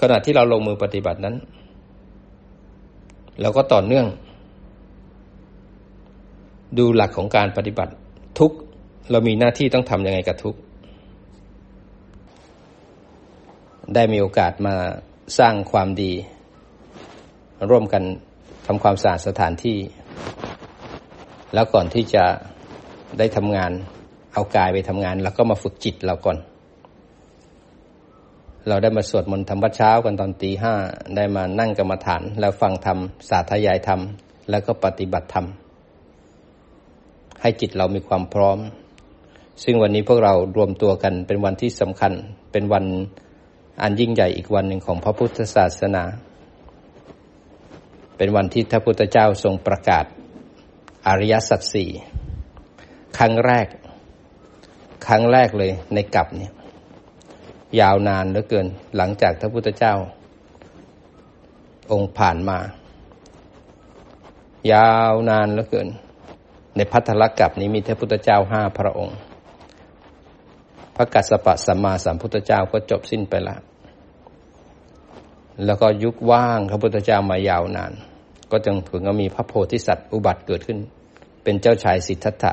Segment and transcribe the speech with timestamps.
[0.00, 1.36] ขณะที่เราลงมือปฏิบัตินั้น
[3.40, 4.06] เราก็ต่อเนื่อง
[6.78, 7.92] ดูหลักของการปฏิบัติ
[8.38, 8.52] ทุก
[9.10, 10.56] เรามีหน้าที่ต้องทำยังไงกับทุก
[13.94, 14.74] ได้มีโอกาสมา
[15.38, 16.12] สร้างความดี
[17.70, 18.02] ร่วมกัน
[18.66, 19.78] ทำความสะอาดสถานที่
[21.54, 22.24] แล้วก่อนที่จะ
[23.18, 23.72] ได้ทำงาน
[24.34, 26.36] เอากายไปทำงาน แล้วก็มาฝึกจิตเราก่อน
[28.68, 30.74] เราได้มาสวดมนต์ทำวัดเช้ากันตอนตีห้า
[31.16, 34.00] ได้มานั่งกรรมฐาน แล้วฟังธรรม สาธยายธรรม
[34.50, 35.46] แล้วก็ปฏิบัติธรรม
[37.40, 38.58] ให้จิตเรามีความพร้อม
[39.62, 42.12] ซึ่งวันนี้พวกเรารวมตัวกันเป็นวันที่สำคัญ
[42.52, 42.84] เป็นวัน
[43.82, 46.04] อันยิ่งใหญ่อีกวันหนึ่งของพระพุทธศาสนา
[48.16, 50.04] เป็นวันที่พระพุทธเจ้าทรงประกาศ
[51.06, 51.90] อริยสัจสี่
[53.18, 53.66] ครั้งแรก
[55.06, 56.52] ครั้งแรกเลยในกลับเนี่ย
[57.80, 59.94] ยาวนานเหลือเกิน หลังจากพระพุทธเจ้า
[61.92, 62.58] องค์ผ่านมา
[64.72, 65.88] ยาวนานเหลือเกิน
[66.76, 69.16] ในพัทธลกับนี้มีพระพุทธเจ้าห้าพระองค์
[70.96, 73.60] พระกัสสปะสัมมาสัมพุทธเจ้าก็จบสิ้นไปแล้ว
[75.64, 77.92] แล้วก็ยุคว่างพระพุทธเจ้ามายาวนาน
[78.50, 80.78] ก็จึงถึงก็มีพระโพธิสัตว์อุบัติเกิดขึ้น
[81.42, 82.52] เป็นเจ้าชายสิทธัตถะ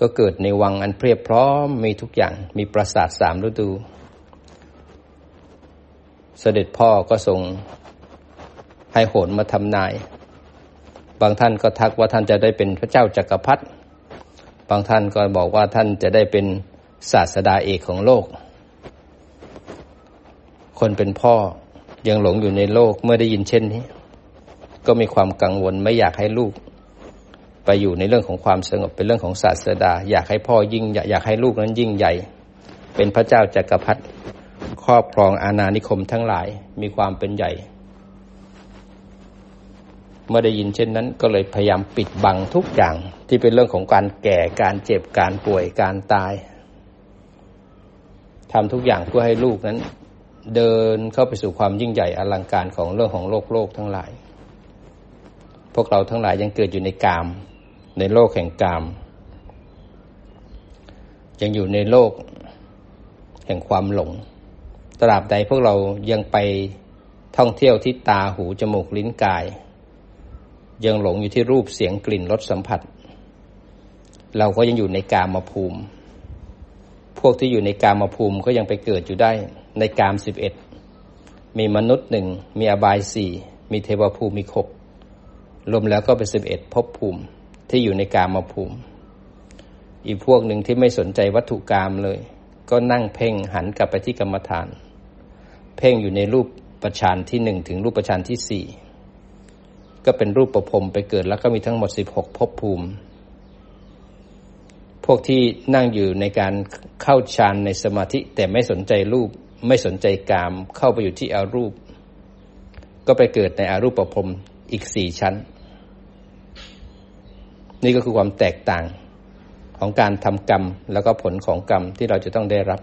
[0.00, 3.68] ก็เกิดในวังอันเพียบพร้อมมีทุกอย่างมีปราสาทสามฤดู
[6.40, 7.40] เสด็จพ่อก็ทรง
[8.94, 9.92] ให้โหนมาทำนาย
[11.20, 13.62] บางท่านก็ทักว่าท่านจะได้เป็นพระเจ้าจักรพรรดิ
[14.68, 16.46] บางท่านก็บอกว่าท่านจะได้เป็น
[17.12, 18.24] ศาสดาเอกของโลก
[20.78, 21.34] คนเป็นพ่อ
[22.08, 23.82] ยังหลงอยู่ในโลกเมื่อได้ยินเช่นนี้
[24.86, 26.52] ก็มีความกังวลไม่อยากให้ลูก
[27.70, 32.12] ไปอยู่ในเรื่องของความสงบเป็นเรื่องของศาสดา อยากให้พ่อยิ่งอยากให้ลูกนั้นยิ่งใหญ่
[32.96, 34.02] เป็นพระเจ้าจักรพรรดิ
[34.84, 36.48] ครอบครองอาณานิคมทั้งหลาย
[36.80, 37.50] มีความเป็นใหญ่
[40.28, 42.96] เมื่อได้ยินเช่นนั้นก็เลยพยายามปิดบังทุกอย่าง
[43.28, 46.32] ที่เป็นเรื่องของการแก่การเจ็บการป่วยการตาย
[48.52, 49.78] ทำทุกอย่างเพื่อให้ลูกนั้น
[50.54, 54.10] เดินเข้าไปสู่ความยิ่งใหญ่อลังการของเรื่องของโลกโลกทั้งหลาย
[55.74, 57.26] พวกเราทั้งหลายยังเกิดอยู่ในกาม
[57.98, 58.84] ในโลกแห่งกาม
[61.40, 62.12] ยังอยู่ในโลก
[63.46, 64.10] แห่งความหลง
[65.00, 65.74] ตราบใดพวกเรา
[66.10, 66.36] ยังไป
[67.36, 69.44] ท่องเที่ยวที่ตาหูจมูกลิ้นกาย
[70.84, 72.80] ยังหลงอยู่ที่รูปเสียงกลิ่นรสสัมผัส
[74.38, 75.78] เราก็ยังอยู่ในกามาภูมิ
[77.20, 79.32] พวกที่อยู่ในกามาภูมิก็ยังไปเกิดอยู่ได้
[79.78, 80.52] ในกามสิบเอ็ด
[81.58, 82.26] มีมนุษย์หนึ่ง
[82.58, 83.30] มีอบายสี่
[83.72, 84.68] มีเทวภูมิมีหก
[85.70, 87.22] รวมแล้วก็เป็นสิบเอ็ดภพภูมิ
[87.70, 88.76] ที่อยู่ในกามภูมิ
[90.06, 92.18] อีกพวกหนึ่งที่ไม่สนใจวัตถุกรรมเลย
[92.70, 94.68] ก็นั่งเพ่งหันกลับไปที่กรรมฐาน
[95.76, 96.46] เพ่งอยู่ในรูป
[96.82, 98.64] ประชานที่หนึ่งถึงรูปประชานที่สี่
[100.04, 102.86] ก็เป็นรูปประพรมไปเกิดแล้วก็มีทั้งหมดสิบหกภพภูมิ
[105.04, 105.42] พวกที่
[105.74, 106.54] นั่งอยู่ในการ
[107.02, 109.30] เข้าฌานในสมาธิแต่ไม่สนใจรูป
[109.66, 111.72] ไม่สนใจกามเข้าไปอยู่ที่อารูป
[113.06, 114.28] ก็ไปเกิดในอารูปประพรม
[114.72, 115.34] อีกสี่ชั้น
[117.84, 118.84] นี่ก็คือความแตกต่าง
[119.78, 122.80] ของการทำกรรม แล้วก็ผลของกรรมที่เราจะต้องได้รับ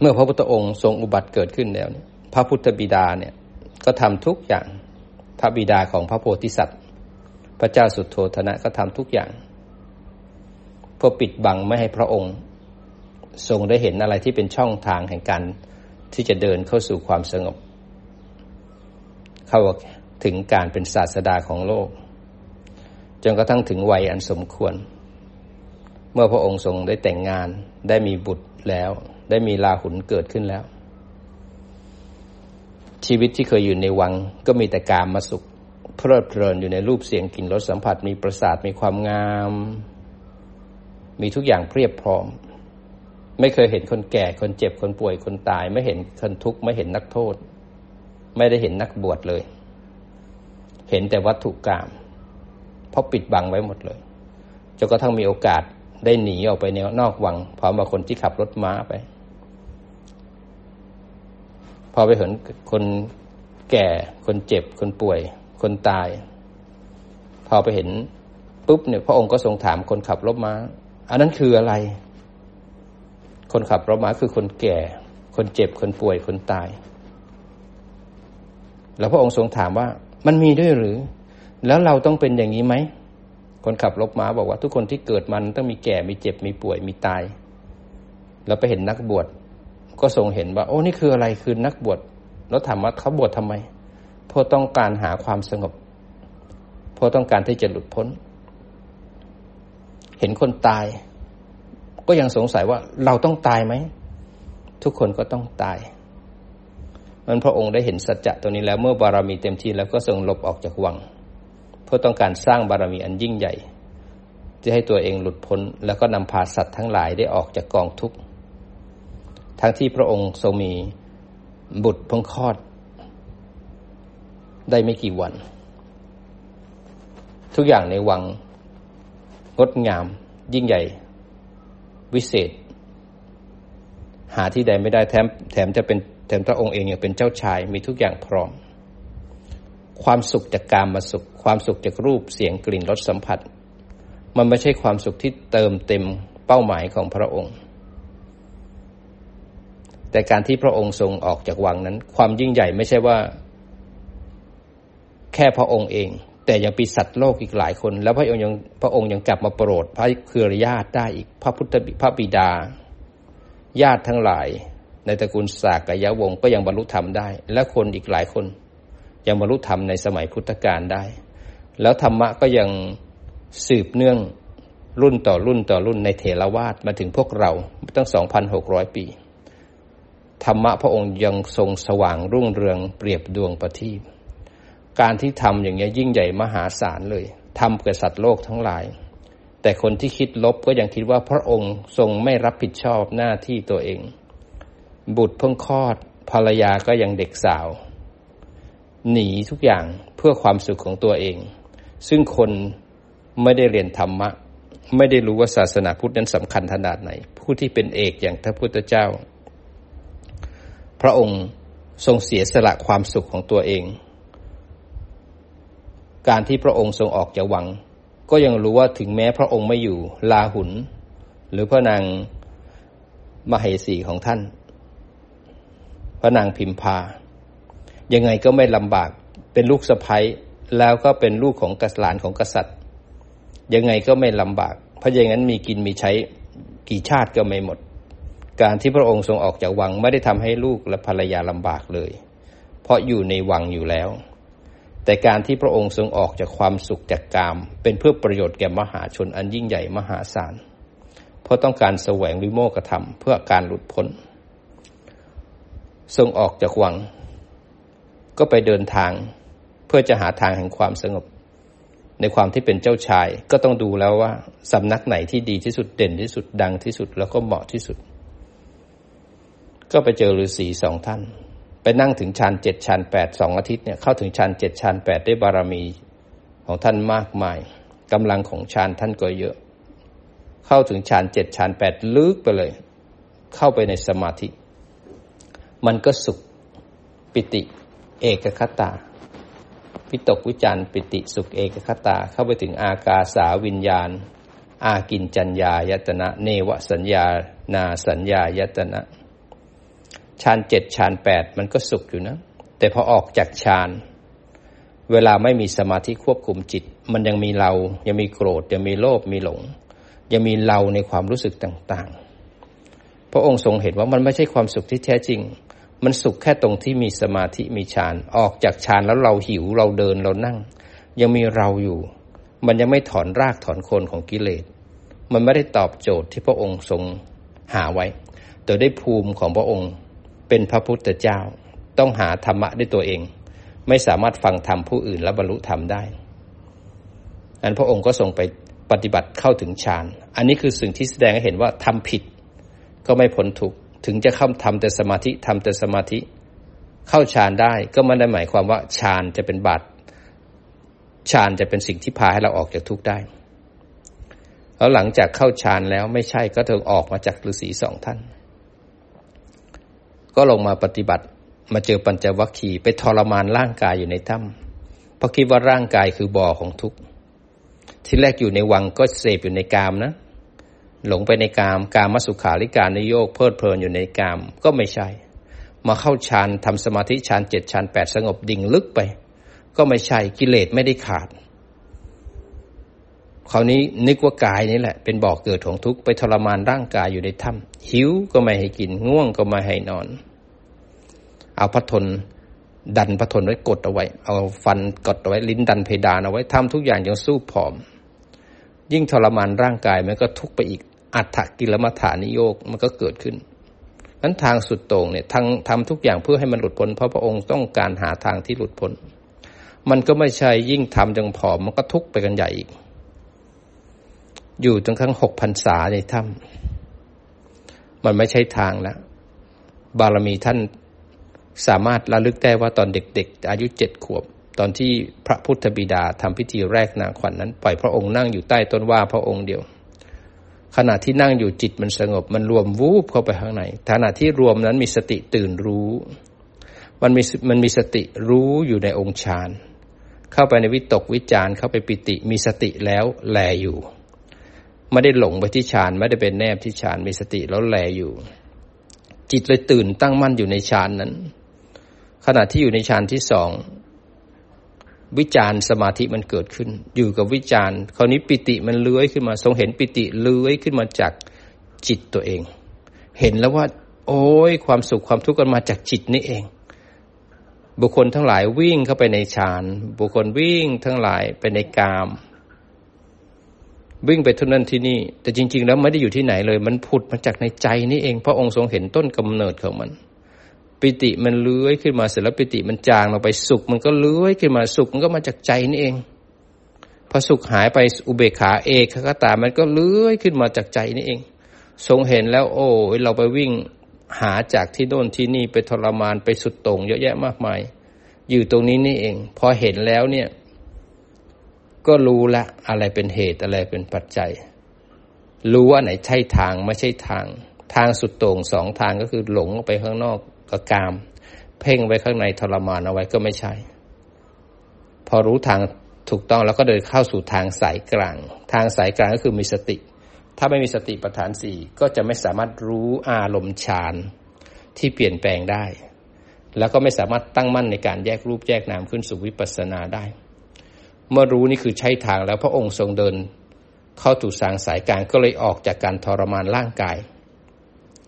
[0.00, 3.32] เมื่อพระพุทธองค์ทรงอุบัติเกิดขึ้นแล้วเนี่ยพระพุทธบิดาเนี่ย
[3.84, 4.66] ก็ทำทุกอย่าง
[5.40, 6.78] พระบิดาของพระโพธิสัตว์
[7.60, 9.30] พระเจ้าสุดโทธนะก็ทำทุกอย่าง
[10.96, 12.32] เพื่อปิดบังไม่ให้พระองค์
[13.48, 15.42] ทรงได้เห็นอะไรที่เป็นช่องทางแห่งการ
[16.14, 17.56] ที่จะเดินเข้าสู่ความสงบ
[19.48, 19.60] เข้า
[20.24, 21.88] ถึงการเป็นศาสดาของโลก
[23.24, 24.74] จนกระทั่งถึงวัยอันสมควร
[26.12, 27.48] เมื่อพระองค์ทรงได้แต่งงาน
[27.88, 28.90] ได้มีบุตรแล้ว
[29.30, 30.64] ได้มีลาหุนเกิดขึ้นแล้ว
[33.06, 34.12] ชีวิตที่เคยอยู่ในวัง
[34.46, 35.42] ก็มีแต่การมาสุข
[35.96, 39.52] เพลิดเพลินอยู่ในรูปเสียงกลิ่นรสสัมผัสมีประสาทมีความงาม
[41.20, 42.26] มีทุกอย่างเพียบพร้อม
[43.40, 47.34] ไม่เคยเห็นคนแก่คนเจ็บคนป่วยคนตาย ไม่เห็นคนทุกข์ไม่เห็นนักโทษ
[48.36, 49.42] ไม่ได้เห็นนักบวชเลย
[50.90, 51.88] เห็นแต่วัตถุกรรม
[52.90, 53.98] เพราะปิดบังไว้หมดเลย
[54.78, 55.62] จนกระทั่งมีโอกาส
[56.04, 56.64] ได้หนีออกไป
[57.00, 58.92] นอกวังพร้อมกับคนที่ขับรถม้าไป
[61.94, 62.30] พอไปเห็น
[62.70, 62.82] คน
[63.70, 63.86] แก่
[64.26, 65.20] คนเจ็บคนป่วย
[65.62, 66.08] คนตาย
[67.48, 67.88] พอไปเห็น
[68.66, 70.52] ปุ๊บเนี่ยพระองค์ก็ทรงถามคนขับรถม้า
[71.10, 71.74] อันนั้นคืออะไร
[73.52, 74.78] คนขับรถม้าคือคนแก่
[75.36, 76.68] คนเจ็บคนป่วยคนตาย
[78.98, 79.86] แล้วพระองค์ทรงถามว่า
[80.26, 80.96] มันมีด้วยหรือ
[81.66, 82.74] แล้วเราต้องเป็นอย่างนี้ไหม
[83.64, 87.22] คนขับรถม้าบอกว่าทุกคนที่เกิดมันต้องมีแก่มีเจ็บมีป่วยมีตาย
[88.46, 89.26] เราไปเห็นนักบวช
[90.00, 91.98] ก็ทรงเห็นว่า โอ้นี่คืออะไรคือนักบวช
[92.50, 93.54] แล้วถามว่าเขาบวชทำไม
[94.28, 95.72] เพราะต้องการหาความสงบ
[96.94, 98.06] เพราะต้องการที่จะหลุดพ้น
[100.20, 100.84] เห็นคนตาย
[102.06, 103.74] ก็ยังสงสัยว่าเราต้องตายไหม
[104.82, 105.78] ทุกคนก็ต้องตาย
[107.26, 110.96] มันพระองค์ได้เห็นสัจจะตัวนี้แล้วเมื่อบารมีเต็มที่แล้วก็ทรงหลบออกจากวัง
[111.90, 113.54] พื่อต้องการสร้างบารมีอันยิ่งใหญ่
[114.62, 118.16] จะให้ตัวเองหลุดพ้น แล้วก็นำพาสัตว์ทั้งหลายได้ออกจากกองทุกข์
[119.60, 120.72] ทั้งที่พระองค์ทรงมี
[121.84, 122.56] บุตรเพิ่งคลอด
[124.70, 125.32] ได้ไม่กี่วัน
[127.54, 128.22] ทุกอย่างในวัง
[129.58, 130.04] งดงาม
[130.54, 130.82] ยิ่งใหญ่
[132.14, 132.50] วิเศษ
[134.36, 135.98] หาที่ใดไม่ได้แถมแถมจะเป็น
[136.28, 138.50] แถมพระองค์เองยังเป็นเจ้าชายมีทุกอย่างพร้อม
[140.02, 143.38] ความสุขจากการมาสุข ความสุขจากรูปเสียงกลิ่นรสสัมผัส
[144.36, 146.04] มันไม่ใช่ความสุขที่เติมเต็ม
[146.46, 147.54] เป้าหมายของพระองค์
[150.10, 153.18] แต่การที่พระองค์ทรงออกจากวังนั้น ความยิ่งใหญ่ไม่ใช่ว่า
[155.34, 156.08] แค่พระองค์เอง
[156.46, 158.52] แต่ยังปีสัตว์โลกอีกหลายคน แล้วพระองค์ยัง
[158.82, 162.50] พระองค์ยังกลับมาโปรดพระเครือญาติได้อีกพระพุทธพระบิดา
[163.82, 164.48] ญาติทั้งหลาย
[165.06, 168.44] ในตระกูลสากยะวงก็ยังบรรลุธรรมได้ และคนอีกหลายคน
[169.26, 171.04] ยังบรรลุธรรมในสมัยพุทธกาลได้
[171.82, 172.70] แล้วธรรมะก็ยัง
[173.66, 174.18] สืบเนื่อง
[175.02, 177.50] รุ่นต่อรุ่นต่อรุ่นในเถรวาทมาถึงพวกเรา
[177.96, 178.08] ตั้ง
[178.50, 179.04] 2,600 ปี
[180.44, 184.00] ธรรมะพระองค์ยังทรงสว่างรุ่งเรืองเปรียบดวงประทีป
[185.00, 187.24] การที่ทำอย่างนี้ยิ่งใหญ่มหาศาลเลย
[187.58, 188.84] ทำเกับสัตว์โลกทั้งหลาย
[189.62, 194.00] แต่คนที่คิดลบก็ยังคิดว่าพระองค์ทรงไม่รับผิดชอบหน้าที่ตัวเอง
[195.16, 195.96] บุตรเพิ่งคลอด
[196.30, 197.66] ภรรยาก็ยังเด็กสาว
[199.12, 199.84] หนีทุกอย่าง
[200.16, 201.36] เพื่อความสุขของตัวเอง
[202.08, 202.50] ซึ่งคน
[203.42, 204.28] ไม่ได้เรียนธรรมะ
[204.96, 209.06] ไม่ได้รู้ว่าศาสนาพุทธนั้นสำคัญขนาดไหน ผู้ที่เป็นเอกอย่างพระพุทธเจ้า
[211.02, 211.40] พระองค์
[212.06, 213.84] ทรงเสียสละความสุขของตัวเอง
[216.28, 217.66] การที่พระองค์ทรงออกจากวัง
[218.30, 219.98] ก็ยังรู้ว่าถึงแม้พระองค์ไม่อยู่
[220.30, 220.70] ลาหุน
[221.52, 222.02] หรือพระนาง
[223.50, 224.40] มเหสีของท่าน
[226.20, 226.96] พระนางพิมพา
[228.14, 229.10] ยังไงก็ไม่ลำบาก
[229.52, 230.24] เป็นลูกสะพ้ย
[230.78, 232.74] แล้วก็เป็นลูกของกษัตริย์ของกษัตริย์
[233.74, 236.10] ยังไงก็ไม่ลำบาก เพราะอย่างนั้นมีกินมีใช้
[236.88, 237.78] กี่ชาติก็ไม่หมด
[238.62, 242.10] การที่พระองค์ทรงออกจากวังไม่ได้ทำให้ลูกและภรรยาลำบากเลย
[242.82, 244.08] เพราะอยู่ในวังอยู่แล้ว
[245.04, 250.54] แต่การที่พระองค์ทรงออกจากความสุขจากกาม เป็นเพื่อประโยชน์แก่มหาชนอันยิ่งใหญ่มหาศาล
[251.42, 254.06] เพราะต้องการแสวงวิโมกธรรมเพื่อการหลุดพ้น
[256.16, 256.94] ทรงออกจากวัง
[258.38, 259.12] ก็ไปเดินทาง
[259.90, 261.24] เพื่อจะหาทางแห่งความสงบ
[262.20, 264.32] ในความที่เป็นเจ้าชาย ก็ต้องดูแล้วว่า
[264.72, 267.96] สำนักไหนที่ดีที่สุดเด่นที่สุดดังที่สุดแล้วก็เหมาะที่สุด
[269.92, 271.20] ก็ไปเจอฤาษีสองท่าน
[271.82, 275.82] ไปนั่งถึงชานเจ็ดชานแปดสองอาทิตย์เนี่ยเข้าถึงชานเจ็ดชานแปดได้บารมี
[276.66, 277.58] ของท่านมากมาย
[278.12, 279.56] กำลังของชานท่านก็เยอะ
[280.66, 282.70] เข้าถึงชานเจ็ดชานแปดลึกไปเลย
[283.56, 284.48] เข้าไปในสมาธิ
[285.86, 286.38] มันก็สุข
[287.32, 287.62] ปิติ
[288.20, 288.90] เอกคตา
[290.10, 294.10] วิตกวิจารปิติสุขเอกคตาเข้าไปถึงอากาสาวิญญาณ
[294.84, 297.24] อากินจัญญายตนะ เนวสัญญา
[297.74, 299.00] นาสัญญายตนะ
[300.42, 302.36] ฌานเจ็ดฌานแปดมันก็สุขอยู่นะ
[302.78, 303.90] แต่พอออกจากฌาน
[305.12, 307.72] เวลาไม่มีสมาธิควบคุมจิต มันยังมีเรา
[308.06, 309.60] ยังมีโกรธ ยังมีโลภมีหลง
[310.32, 312.08] ยังมีเราในความรู้สึกต่าง
[312.70, 315.40] ๆ พระองค์ทรงเห็นว่ามันไม่ใช่ความสุขที่แท้จริง
[316.04, 320.56] มันสุขแค่ตรงที่มีสมาธิมีฌานออกจากฌานแล้วเราหิวเราเดินเรานั่ง
[321.20, 321.98] ยังมีเราอยู่
[322.66, 324.64] มันยังไม่ถอนรากถอนโคนของกิเลส
[325.32, 327.02] มันไม่ได้ตอบโจทย์ที่พระองค์ทรง
[327.74, 328.06] หาไว้
[328.64, 329.90] แต่ได้ภูมิของพระองค์
[330.48, 331.38] เป็นพระพุทธเจ้า
[331.98, 333.20] ต้องหาธรรมะด้วยตัวเอง
[333.88, 336.02] ไม่สามารถฟังธรรมผู้อื่นและบรรลุธรรมได้
[337.62, 338.40] อันพระองค์ก็ทรงไป
[338.90, 340.04] ปฏิบัติเข้าถึงฌาน
[340.36, 342.22] อันนี้คือสิ่งที่แสดงให้เห็นว่าทำผิด
[343.06, 346.18] ก็ไม่พ้นทุกข์ ถึงจะเข้าทำแต่สมาธิทำแต่สมาธิ
[347.08, 349.82] เข้าฌานได้ก็ไม่ได้หมายความว่าฌานจะเป็นบาต
[351.30, 353.18] ฌานจะเป็นสิ่งที่พาให้เราออกจากทุกข์ได้
[354.76, 358.18] แล้วหลังจากเข้าฌานแล้วไม่ใช่ก็ถึงออกมาจากฤาษีสองท่าน
[360.36, 361.24] ก็ลงมาปฏิบัติ
[361.74, 366.98] มาเจอปัญจวัคคีย์ไปทรมานร่างกายอยู่ในถ้ำเพราะคิดว่าร่างกายคือบ่อของทุกข์
[368.06, 370.12] ที่แรกอยู่ในวังก็เสพอยู่ในกามนะ
[371.06, 375.08] หลงไปในกาม กามสุขาริการนโยกเพลิดเพลินอยู่ในกามก็ไม่ใช่
[375.86, 379.00] มาเข้าฌานทำสมาธิฌานเจ็ดฌานแปดสงบดิ่งลึกไป
[379.76, 381.28] ก็ไม่ใช่กิเลสไม่ได้ขาด
[383.50, 390.06] คราวนี้นึกว่ากายนี่แหละ เป็นบ่อกเกิดของทุกข์ไปทรมานร่างกายอยู่ในถ้ำหิวก็ไม่ให้กินง่วงก็ไม่ให้นอน
[391.56, 392.04] เอาพระทน
[392.96, 397.74] ดันพระทนไว้กดเอาไว้ เอาฟันกดเอาไว้ลิ้นดันเพดานเอาไว้ทำทุกอย่างยังสู้ผอม
[398.92, 400.80] ยิ่งทรมานร่างกายมันก็ทุกข์ไปอีก
[401.14, 403.36] อัตถกิลมัฐานิโยกมันก็เกิดขึ้น
[404.22, 408.92] นั้นทางสุดโต่งเนี่ยทางทำทุกอย่างเพื่อให้มันหลุดพ้นเพราะพระองค์ต้องการหาทางที่หลุดพ้น
[409.90, 412.68] มันก็ไม่ใช่ยิ่งทำจงผอมมันก็ทุกข์ไปกันใหญ่อีก
[414.62, 418.98] อยู่จนครั้งหกพันษาในถ้ำมันไม่ใช่ทางแล้ว
[419.98, 420.58] บารมีท่าน
[421.66, 424.24] สามารถระลึกได้ว่าตอนเด็กๆ อายุเจ็ดขวบ
[424.58, 424.92] ตอนที่
[425.26, 429.60] พระพุทธบิดาทำพิธีแรกนาขวัญนนั้น ปล่อยพระองค์นั่งอยู่ใต้ต้นว่าพระองค์เดียว
[430.76, 435.90] ขณะที่นั่งอยู่จิตมันสงบ มันรวมวูบเข้าไปข้างในขณะที่รวมนั้นมีสติตื่นรู้
[437.02, 439.50] มันมีมันมีสติรู้อยู่ในองค์ฌาน
[440.32, 443.78] เข้าไปในวิตกวิจารเข้าไปปิติ มีสติแล้วแลอยู่
[444.92, 448.12] ไม่ได้หลงไปที่ฌานไม่ได้เป็นแนบที่ฌานมีสติแล้วแลอยู่
[449.30, 451.12] จิตเลยตื่นตั้งมั่นอยู่ในฌานนั้น
[452.26, 453.50] ขณะที่อยู่ในฌานที่สอง
[455.18, 461.12] วิจารสมาธิมันเกิดขึ้น อยู่กับวิจารคราวนี้ปิติมันเลื้อยขึ้นมา ทรงเห็นปิติเลื้อยขึ้นมาจาก
[461.86, 462.40] จิตตัวเอง
[463.20, 463.64] เห็นแล้วว่า
[464.08, 466.42] โอ้ยความสุขความทุกข์กันมาจากจิตนี่เอง
[467.80, 469.64] บุคคลทั้งหลายวิ่งเข้าไปในฌาน
[469.98, 472.08] บุคคลวิ่งทั้งหลายไปในกาม
[474.08, 479.90] วิ่งไปทุนั้นที่นี่ แต่จริง ๆ แล้วไม่ได้อยู่ที่ไหนเลย มันผุดมาจากในใจนี่เอง พระองค์ทรงเห็นต้นกำเนิดของมัน
[480.80, 485.94] ปิติมันเลื้อยขึ้นมาเสร็จแล้วปิติมันจางลงไปสุข มันก็เลื้อยขึ้นมาสุขมันก็มาจากใจนี่เอง
[487.10, 491.20] พอสุขหายไปอุเบกขาเอกขตามันก็เลื้อยขึ้นมาจากใจนี่เอง
[491.86, 492.68] ทรงเห็นแล้ว โอ้
[493.02, 493.52] เราไปวิ่ง
[494.20, 497.60] หาจากที่โน่นที่นี่ไปทรมานไปสุดตรงเยอะแยะมากมาย
[498.30, 500.28] อยู่ตรงนี้นี่เอง พอเห็นแล้วเนี่ย
[501.86, 504.30] ก็รู้ละอะไรเป็นเหตุอะไรเป็นปัจจัย
[505.52, 507.26] รู้ว่าไหนใช่ทางไม่ใช่ทาง
[507.74, 510.18] ทางสุดต่งสองทางก็คือหลงออกไปข้างนอก
[510.50, 510.92] กับกาม
[511.60, 513.52] เพ่งไว้ข้างในทรมานเอาไว้ก็ไม่ใช่
[515.08, 515.60] พอรู้ทาง
[516.10, 518.16] ถูกต้องแล้วก็เดินเข้าสู่ทางสายกลาง
[518.52, 519.76] ทางสายกลางก็คือมีสติ
[520.38, 523.94] ถ้าไม่มีสติปัฏฐานสี่ก็จะไม่สามารถรู้อารมณ์ฌาน
[524.78, 525.64] ที่เปลี่ยนแปลงได้
[526.58, 530.04] แล้วก็ไม่สามารถตั้งมั่นในการแยกรูปแยกนามขึ้นสู่วิปัสสนาได้
[531.10, 533.14] เมื่อรู้นี่คือใช้ทางแล้วพระองค์ทรงเดิน
[534.00, 536.96] เข้าสู่ทางสายกลางก็เลยออกจากการทรมานร่างกาย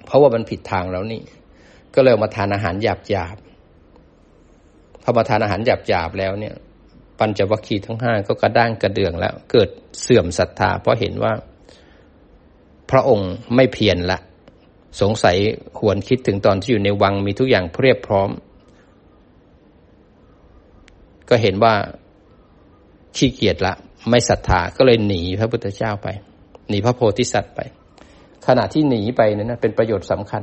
[0.05, 1.23] เพราะว่ามันผิดทางแล้วนี่
[1.95, 3.37] ก็เลยมาทานอาหารหยาบหยาบ
[5.03, 6.55] พอมาทานอาหารหยาบหยาบแล้วเนี่ย
[7.19, 9.69] ปัญจวัคคีย์ทั้งห้าก็กระด้างกระเดืองแล้ว เกิด
[10.03, 11.33] เสื่อมศรัทธา เพราะเห็นว่า
[12.91, 14.19] พระองค์ไม่เพียรละ
[15.01, 15.37] สงสัย
[15.79, 18.31] หวนคิดถึงตอนที่อยู่ในวังมีทุกอย่างเรียบพร้อม
[21.29, 21.75] ก็เห็นว่า
[23.17, 23.75] ขี้เกียจละ
[24.11, 26.09] ไม่ศรัทธาก็เลยหนีพระพุทธเจ้าไป
[26.69, 27.61] หนีพระโพธิสัตว์ไป
[28.47, 30.43] ขณะที่หนีไปนั้นเป็นประโยชน์สำคัญ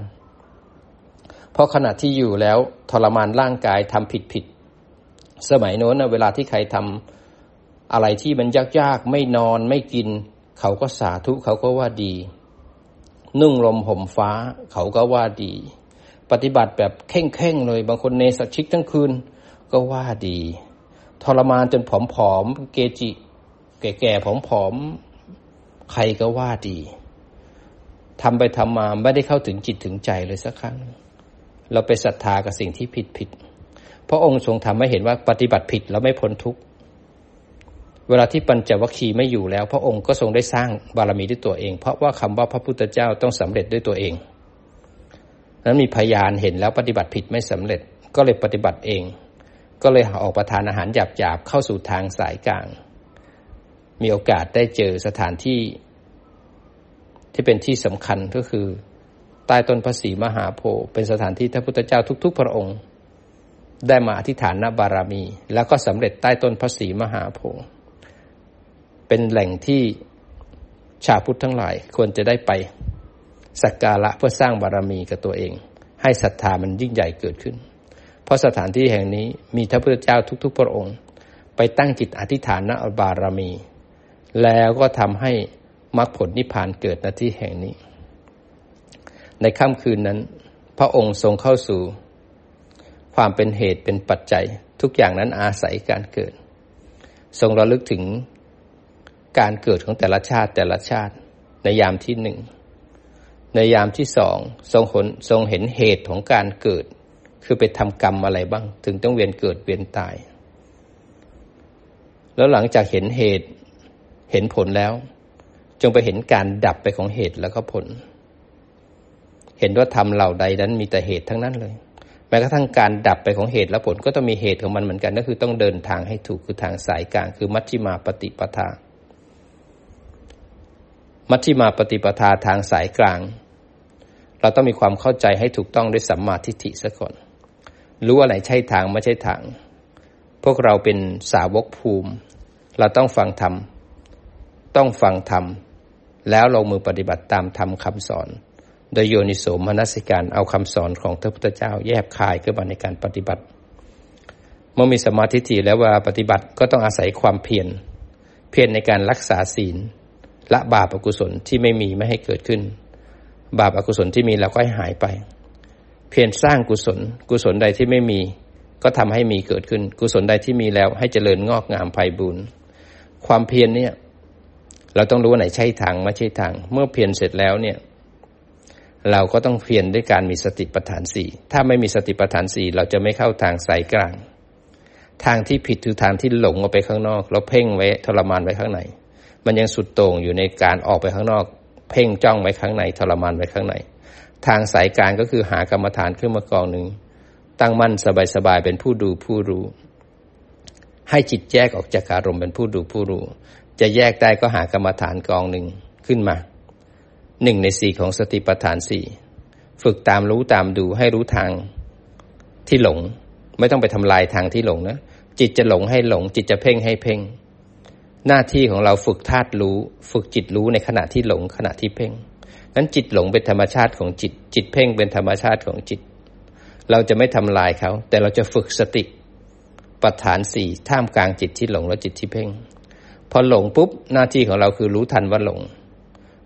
[1.52, 2.58] เพราะขณะที่อยู่แล้ว
[2.92, 4.46] ทรมานร่างกายทำผิดผิด
[5.50, 8.48] สมัยโน้นนะเวลาที่ใครทำอะไรที่มัน
[8.80, 10.08] ยากๆ ไม่นอนไม่กิน
[10.60, 12.14] เขาก็สาธุเขาก็ว่าดี
[13.40, 14.32] นุ่งลมห่มฟ้า
[14.74, 15.54] เขาก็ว่าดี
[16.32, 19.12] ปฏิบัติแบบเข่งๆเลย บางคนเนสชิกทั้งคืน
[19.72, 20.40] ก็ว่าดี
[21.24, 21.92] ทรมานจนผ
[22.32, 23.10] อมๆเกจิ
[23.82, 26.80] แก่ๆผอมๆใครก็ว่าดี
[28.22, 30.78] ทำไปทำมาไม่ได้เข้าถึงจิตถึงใจเลยสักครั้ง
[31.74, 33.30] เราไปศรัทธากับสิ่งที่ผิดผิด
[34.10, 36.60] พระองค์ทรงทำให้เห็นว่าปฏิบัติผิดแล้วไม่พ้นทุกข์
[38.10, 44.14] เวลาที่ปัญจวัคคีย์ไม่อยู่แล้ว พระองค์ก็ทรงได้สร้างบารมีด้วยตัวเอง เพราะว่าคำว่าพระพุทธเจ้าต้องสำเร็จด้วยตัวเอง
[45.66, 47.82] นั้นมีพยานเห็นแล้วปฏิบัติผิดไม่สำเร็จ
[48.16, 49.04] ก็เลยปฏิบัติเอง
[49.84, 52.66] ก็เลยออกประทานอาหารหยาบๆเข้าสู่ทางสายกลาง
[54.02, 55.60] มีโอกาสได้เจอสถานที่
[57.34, 58.66] ที่เป็นที่สำคัญก็คือ
[59.50, 62.76] ใต้ต้นพระศรีมหาโพธิ์เป็นสถานที่พระพุทธเจ้าทุก ๆ พระองค์
[63.88, 67.64] ได้มาอธิษฐานนบารมี แล้วก็สำเร็จใต้ต้นพระศรีมหาโพธิ์
[69.08, 69.82] เป็นแหล่งที่
[71.06, 72.52] ชาวพุทธทั้งหลายควรจะได้ไป
[73.64, 75.52] สักการะเพื่อสร้างบารมีกับตัวเอง
[76.02, 77.56] ให้ศรัทธามันยิ่งใหญ่เกิดขึ้น
[78.24, 80.96] เพราะสถานที่แห่งนี้มีพระพุทธเจ้าทุก ๆ พระองค์
[81.56, 83.50] ไปตั้งจิตอธิษฐานนบารมี
[84.44, 85.32] แล้วก็ทำให้
[85.98, 87.76] มรรคผลนิพพานเกิดณที่แห่งนี้
[89.42, 90.20] ในค่ำคืนนั้น
[90.80, 91.82] พระองค์ทรงเข้าสู่
[93.16, 94.46] ความเป็นเหตุเป็นปัจจัย
[94.82, 96.34] ทุกอย่างนั้นอาศัยการเกิด
[97.40, 98.04] ทรงระลึกถึง
[99.40, 101.14] การเกิดของแต่ละชาติแต่ละชาติ
[101.64, 102.38] ในยามที่หนึ่ง
[103.56, 104.38] ในยามที่สอง
[104.74, 106.86] ทรงหนทรงเห็นเหตุของการเกิด
[107.46, 110.16] คือไปทำกรรมอะไรบ้าง ถึงต้องเวียนเกิดเวียนตาย
[112.36, 113.48] แล้วหลังจากเห็นเหตุ
[114.32, 114.94] เห็นผลแล้ว
[115.82, 117.86] จงไปเห็นการดับไปของเหตุแล้วก็ผล
[119.60, 121.74] เห็นว่าทำเหล่าใดนั้นมีแต่เหตุทั้งนั้นเลย
[122.28, 128.68] แม้กระทั่งการดับไปของเหตุและผลก็ต้องมีเหตุของมันเหมือนกัน ก็คือต้องเดินทางให้ถูกคือทางสายกลางคือมัชฌิมาปฏิปทา
[131.32, 133.20] มัชฌิมาปฏิปทาทางสายกลาง
[134.42, 137.14] เราต้องมีความเข้าใจให้ถูกต้องด้วยสัมมาทิฏฐิซะก่อน
[138.06, 139.42] รู้ว่าไหนใช่ทางไม่ใช่ทาง
[140.44, 140.98] พวกเราเป็น
[141.32, 142.12] สาวกภูมิ
[142.80, 143.54] เราต้องฟังธรรม
[144.76, 145.46] ต้องฟังธรรม
[146.30, 148.28] แล้วลงมือปฏิบัติตามธรรมคำสอน
[148.94, 153.44] โดยโยนิโสมนสิการเอาคำสอนของพระพุทธเจ้าแยบคายขึ้นมาในการปฏิบัติ
[154.74, 157.68] เมื่อมีสมาธิถี่แล้ววลาปฏิบัติก็ต้องอาศัยความเพียร
[158.52, 159.76] เพียรในการรักษาศีล
[160.54, 162.62] ละบาปอกุศลที่ไม่มีไม่ให้เกิดขึ้น
[163.60, 165.06] บาปอกุศลที่มีแล้วก็ให้หายไป
[166.10, 168.20] เพียรสร้างกุศล กุศลใดที่ไม่มี
[168.84, 172.44] ก็ทำให้มีเกิดขึ้น กุศลใดที่มีแล้วให้เจริญงอกงามไพบูรณ์
[173.26, 173.92] ความเพียรเนี่ย
[174.96, 177.78] เราต้องรู้ว่าไหนใช่ทางไม่ใช่ทาง เมื่อเพียรเสร็จแล้วเนี่ย
[179.12, 184.14] เราก็ต้องเพียรด้วยการมีสติปัฏฐานสี่ถ้าไม่มีสติปัฏฐานสี่เราจะไม่เข้าทางสายกลาง
[185.26, 188.80] ทางที่ผิดคือทางที่หลงออกไปข้างนอก แล้วเพ่งไว้ทรมานไว้ข้างใน
[189.46, 191.46] มันยังสุดโต่งอยู่ในการออกไปข้างนอก
[191.92, 193.76] เพ่งจ้องไว้ข้างในทรมานไว้ข้างใน
[194.48, 196.86] ทางสายกลางก็คือหากรรมฐานขึ้นมากองหนึ่ง
[197.60, 197.94] ตั้งมั่น
[198.36, 199.64] สบายๆเป็นผู้ดูผู้รู้
[201.10, 203.24] ให้จิตแยกออกจากอารมณ์เป็นผู้ดูผู้รู้
[203.80, 205.66] จะแยกได้ก็หากรรมฐานกองหนึ่ง
[206.08, 206.36] ขึ้นมา
[207.44, 209.04] หนึ่งในสี่ของสติปัฏฐานสี่
[209.84, 211.52] ฝึกตามรู้ตามดูให้รู้ทาง
[212.68, 212.98] ที่หลง
[213.60, 214.98] ไม่ต้องไปทำลายทางที่หลงนะ
[215.40, 217.20] จิตจะหลงให้หลง จิตจะเพ่งให้เพ่ง
[218.28, 219.78] หน้าที่ของเราฝึกธาตุรู้
[220.12, 222.12] ฝึกจิตรู้ในขณะที่หลง ขณะที่เพ่ง
[222.76, 226.00] นั้นจิตหลงเป็นธรรมชาติของจิต จิตเพ่งเป็นธรรมชาติของจิต
[226.92, 229.04] เราจะไม่ทำลายเขา แต่เราจะฝึกสติ
[230.02, 232.50] ปัฏฐานสี่ท่ามกลางจิตที่หลงและจิตที่เพ่ง
[233.32, 235.60] พอหลงปุ๊บหน้าที่ของเราคือรู้ทันว่าหลง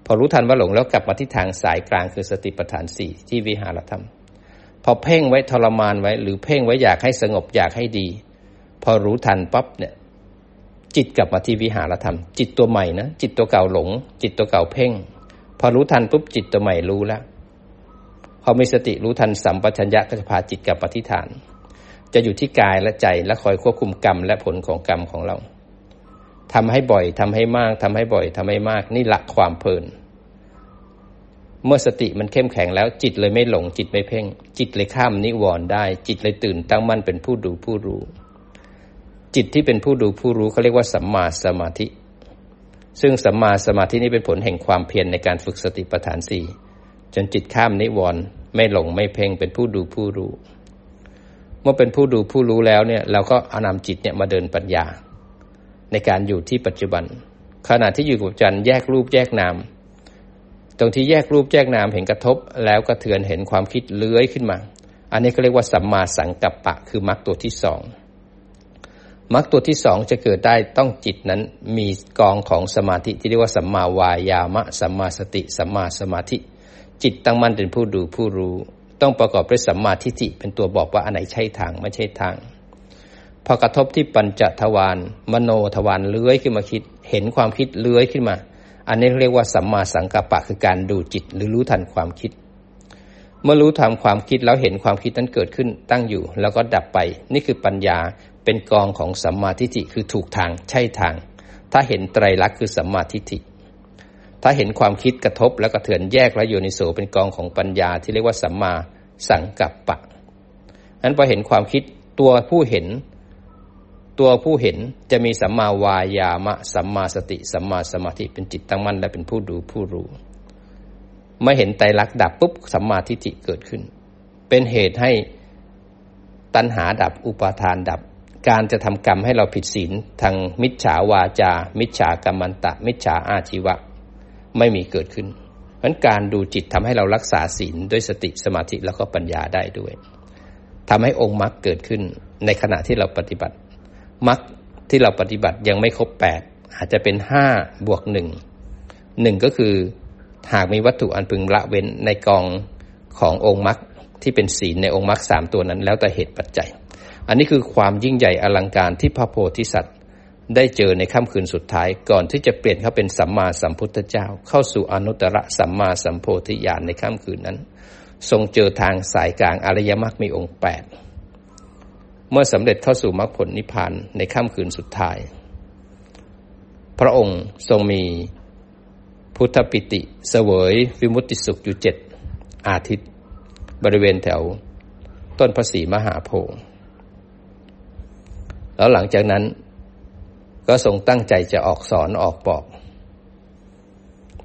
[0.06, 4.04] พอรู้ทันว่าหลงแล้วกลับมาที่ทางสายกลางคือสติปัฏฐานสี่ที่วิหารธรรม
[4.84, 8.08] พอเพ่งไว้ทรมานไว้ หรือเพ่งไว้อยากให้สงบอยากให้ดี
[8.84, 9.94] พอรู้ทันปั๊บเนี่ย
[10.96, 13.90] จิตกลับมาที่วิหารธรรม จิตตัวใหม่นะจิตตัวเก่าหลง
[14.22, 14.92] จิตตัวเก่าเพ่ง
[15.60, 17.22] พอรู้ทันปุ๊บจิตตัวใหม่รู้แล้ว
[18.44, 21.28] พอมีสติรู้ทันสัมปชัญญะก็จะพาจิตกลับมาที่ฐาน
[22.14, 25.36] จะอยู่ที่กายและใจและคอยควบคุมกรรมและผลของกรรมของเรา
[26.54, 29.84] ทำให้บ่อยทำให้มากทำให้บ่อยทำให้มาก นี่หลักความเพลิน
[31.66, 34.26] เมื่อสติมันเข้มแข็งแล้ว จิตเลยไม่หลง จิตไม่เพ่ง
[34.58, 38.02] จิตเลยข้ามนิวรณ์ได้ จิตเลยตื่นตั้งมั่นเป็นผู้ดูผู้รู้
[39.36, 41.88] จิตที่เป็นผู้ดูผู้รู้เขาเรียกว่าสัมมาสมาธิ
[43.02, 46.44] ซึ่งสัมมาสมาธินี้เป็นผลแห่งความเพียรในการฝึกสติปัฏฐานสี่
[47.14, 48.22] จนจิตข้ามนิวรณ์
[48.56, 50.32] ไม่หลงไม่เพ่งเป็นผู้ดูผู้รู้
[51.62, 54.86] เมื่อเป็นผู้ดูผู้รู้แล้วเนี่ย เราก็เอานำจิตเนี่ยมาเดินปัญญา
[55.94, 57.04] ในการอยู่ที่ปัจจุบัน
[57.70, 59.56] ขณะที่อยู่กับจันแยกรูปแยกนาม
[60.80, 64.58] ตรงที่แยกรูปแยกนามเห็นกระทบ แล้วกระเทือนเห็นความคิดเลื้อยขึ้นมา
[65.12, 67.82] อันนี้ก็เรียกว่าสัมมาสังกัปปะ คือมรรคตัวที่สอง
[69.34, 71.42] มรรคตัวที่สองจะเกิดได้ต้องจิตนั้น
[71.78, 71.88] มี
[72.20, 76.38] กองของสมาธิที่เรียกว่าสัมมาวายามะสัมมาสติสัมมาสมาธิ
[77.04, 78.56] จิตตั้งมั่นเป็นผู้ดูผู้รู้
[79.02, 82.36] ต้องประกอบด้วยสัมมาทิฏฐิเป็นตัวบอกว่าอันไหนใช่ทางไม่ใช่ทาง
[83.46, 84.98] พอกระทบที่ปัญจทวาร
[85.32, 88.36] มโนทวารเลื้อยขึ้นมาคิด เห็นความคิดเลื้อยขึ้นมา
[88.90, 92.32] อันนี้เรียกว่าสัมมาสังกัปปะคือการดูจิตหรือรู้ทันความคิด
[93.44, 97.00] เมื่อรู้ทันความคิดแล้วเห็นความคิดนั้นเกิดขึ้นตั้งอยู่ แล้วก็ดับไป
[97.34, 97.98] นี่คือปัญญา
[98.46, 101.16] เป็นกองของสัมมาทิฏฐิคือถูกทางใช่ทาง
[101.72, 103.38] ถ้าเห็นไตรลักษณ์คือสัมมาทิฏฐิ
[104.44, 108.74] ถ้าเห็นความคิดกระทบแล้วก็เถือนแยกและโยนิโสเป็นกองของปัญญาที่เรียกว่าสัมมา
[109.30, 109.98] สังกัปปะ
[111.04, 111.84] นั้นพอเห็นความคิด
[112.20, 112.86] ตัวผู้เห็น
[114.20, 114.78] ตัวผู้เห็น
[115.12, 120.08] จะมีสัมมาวายามะ สัมมาสติ สัมมาสมาธิเป็นจิตตั้งมั่นและเป็นผู้ดูผู้รู้
[121.42, 123.82] เมื่อเห็นไตรลักษณ์ดับปุ๊บสัมมาทิฏฐิเกิดขึ้น
[124.50, 125.12] เป็นเหตุให้
[126.56, 128.02] ตัณหาดับอุปาทานดับ
[128.50, 133.76] การจะทำกรรมให้เราผิดศีลทางมิจฉาวาจา มิจฉากรรมันตะ มิจฉาอาชีวะ
[134.58, 135.28] ไม่มีเกิดขึ้น
[135.80, 139.94] เพราะการดูจิตทำให้เรารักษาศีลด้วยสติสมาธิแล้วก็ปัญญาได้ด้วย
[140.90, 142.02] ทำให้องค์มรรคเกิดขึ้น
[142.46, 143.56] ในขณะที่เราปฏิบัติ
[144.28, 144.40] มรรค
[144.90, 146.42] ที่เราปฏิบัติยังไม่ครบแปด
[146.76, 147.46] อาจจะเป็นห้า
[147.88, 148.28] บวกหนึ่ง
[149.22, 149.74] หนึ่งก็คือ
[150.54, 152.46] หากมีวัตถุอันพึงละเว้นในกอง
[153.20, 153.78] ขององค์มรรค
[154.22, 156.70] ที่เป็นศีลในองค์มรรคสามตัวนั้น แล้วแต่เหตุปัจจัย
[157.28, 159.96] อันนี้คือความยิ่งใหญ่อลังการที่พระโพธิสัตว์
[160.56, 167.58] ได้เจอในค่ำคืนสุดท้ายก่อนที่จะเปลี่ยนเขาเป็นสัมมาสัมพุทธเจ้า เข้าสู่อนุตตรสัมมาสัมโพธิญาณในค่ำคืนนั้น
[168.30, 170.84] ทรงเจอทางสายกลางอริยมรรคมีองค์แปด
[172.34, 175.18] เมื่อสำเร็จเข้าสู่มรรคผลนิพพานในค่ำคืนสุดท้าย
[177.00, 178.04] พระองค์ทรงมี
[179.36, 181.96] พุทธปิติเสวยวิมุตติสุขอยู่เจ็ด
[182.68, 183.08] อาทิตย์
[183.84, 184.42] บริเวณแถว
[185.40, 186.56] ต้นพระศรีมหาโพธิ์
[188.76, 189.44] แล้วหลังจากนั้น
[190.68, 192.64] ก็ทรงตั้งใจจะออกสอนออกบอก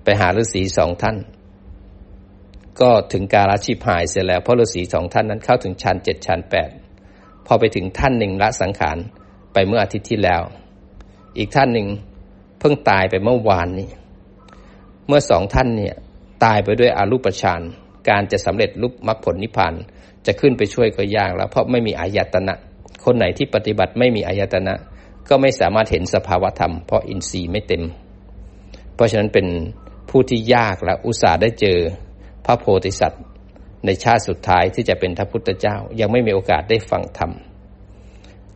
[0.02, 1.16] ไปหาฤาษีสองท่าน
[2.80, 6.70] ก็ถึงการอาชีพหายเสร็จแล้ว เพราะฤาษีสองท่านนั้นเข้าถึงชั้นเจ็ดชั้นแปด
[7.50, 8.96] พอไปถึงท่านหนึ่งละสังขาร
[9.52, 10.42] ไปเมื่ออาทิตย์ที่แล้ว
[11.38, 11.86] อีกท่านหนึ่ง
[12.60, 13.88] เพิ่งตายไปเมื่อวานนี้
[15.06, 15.94] เมื่อสองท่านเนี่ย
[16.44, 17.60] ตายไปด้วยอารูปฌาน
[18.08, 19.74] การจะสำเร็จรูปมรรคผลนิพพาน
[20.26, 22.54] จะขึ้นไปช่วยก็ยากแล้ว เพราะไม่มีอายตนะ
[23.04, 24.74] คนไหนที่ปฏิบัติไม่มีอายตนะ
[25.28, 27.82] ก็ไม่สามารถเห็นสภาวธรรม เพราะอินทรีย์ไม่เต็ม
[28.94, 29.46] เพราะฉะนั้นเป็น
[30.10, 31.78] ผู้ที่ยากและอุตส่าห์ได้เจอ
[32.44, 33.22] พระโพธิสัตว์
[33.86, 37.32] ในชาติสุดท้ายที่จะเป็นพระพุทธเจ้า ยังไม่มีโอกาสได้ฟังธรรม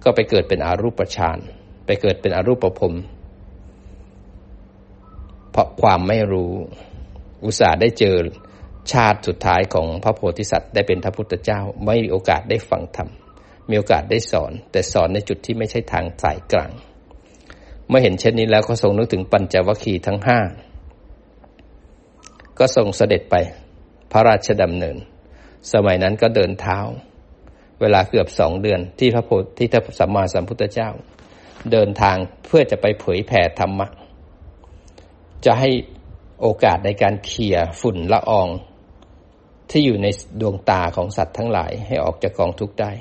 [0.04, 1.38] ก็ไปเกิดเป็นอารูปฌาน
[1.86, 2.94] ไปเกิดเป็นอรูปภพ
[5.50, 6.52] เพราะความไม่รู้
[7.44, 8.16] อุตส่าห์ได้เจอ
[8.92, 13.08] ชาติสุดท้ายของพระโพธิสัตว์ได้เป็นพระพุทธเจ้า ไม่มีโอกาสได้ฟังธรรม
[13.68, 16.70] มีโอกาสได้สอน แต่สอนในจุดที่ไม่ใช่ทางสายกลาง
[17.88, 20.38] เมื่อเห็นเช่นนี้แล้วก็ทรงนึกถึงปัญจวัคคีย์ทั้งห้า
[22.58, 23.34] ก็ทรงเสด็จไป
[24.12, 24.96] พระราชดำเนิน
[25.72, 26.78] สมัยนั้นก็เดินเท้า
[27.80, 30.90] เวลาเกือบสองเดือนที่พระโพธิที่พระสัมมาสัมพุทธเจ้า
[31.72, 33.88] เดินทางเพื่อจะไปเผยแผ่ธรรมะ
[35.44, 35.70] จะให้
[36.40, 38.48] โอกาสในการเคลียฝุ่นละออง
[39.70, 40.06] ที่อยู่ใน
[40.40, 42.92] ดวงตาของสัตว์ทั้งหลายให้ออกจากกองทุกข์ได้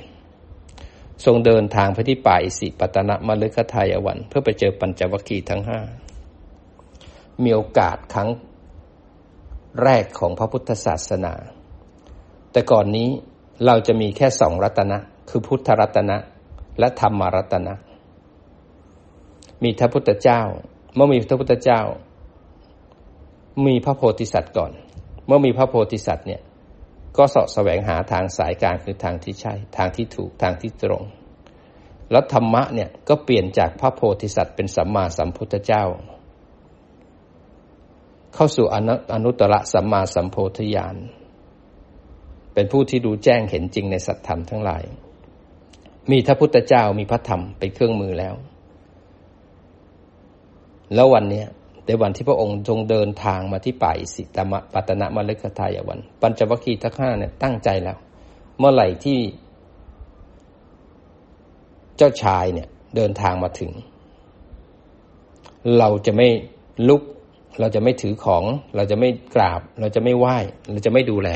[1.26, 5.80] ทรงเดินทางไปที่ป่าอิสิปตนะมฤคทายวัน เพื่อไปเจอปัญจวัคคีย์ทั้งห้า
[7.44, 8.30] มีโอกาสครั้ง
[9.84, 11.34] แรกของพระพุทธศาสนา
[12.52, 13.10] แต่ก่อนนี้
[13.66, 14.98] เราจะมีแค่สองรัตนะ
[15.30, 16.18] คือพุทธรัตนะ
[16.80, 17.74] และธรรมรัตนะ
[19.64, 20.42] มีพระพุทธเจ้า
[20.96, 21.82] เมื่อมีพระพุทธเจ้า
[23.66, 24.72] มีพระโพธิสัตว์ก่อน
[25.26, 26.42] เมื่อมีพระโพธิสัตว์เนี่ย
[27.18, 31.04] ก็สาะแสวงหาทางสายกลางคือทางที่ใช่ ทางที่ถูกทางที่ตรง
[32.12, 35.84] แล้วธรรมะเนี่ยก็เปลี่ยนจากพระโพธิสัตว์เป็นสัมมาสัมพุทธเจ้า
[38.34, 38.66] เข้าสู่
[39.14, 40.96] อนุตตรสัมมาสัมโพธิญาณ
[42.54, 44.84] เป็นผู้ที่ดูแจ้งเห็นจริงในสัตธรรมทั้งหลาย
[46.12, 48.36] มีพระพุทธเจ้ามีพระธรรมเป็นเครื่องมือแล้ว
[50.96, 51.44] แล้ววันนี้
[51.86, 57.98] ในวันที่พระองค์ทรงเดินทางมาที่ป่าอิสิตมะปัตนะมฤคทายวัน ปัญจวัคคีย์ทั้งห้าเนี่ยตั้งใจแล้ว
[58.58, 59.20] เมื่อไหร่ที่
[61.98, 63.72] เจ้าชายเนี่ยเดินทางมาถึง
[65.78, 66.28] เราจะไม่
[66.88, 67.02] ลุก
[67.60, 68.44] เราจะไม่ถือของ
[68.76, 70.38] เราจะไม่กราบ เราจะไม่ไหว้
[70.72, 71.30] เราจะไม่ดูแล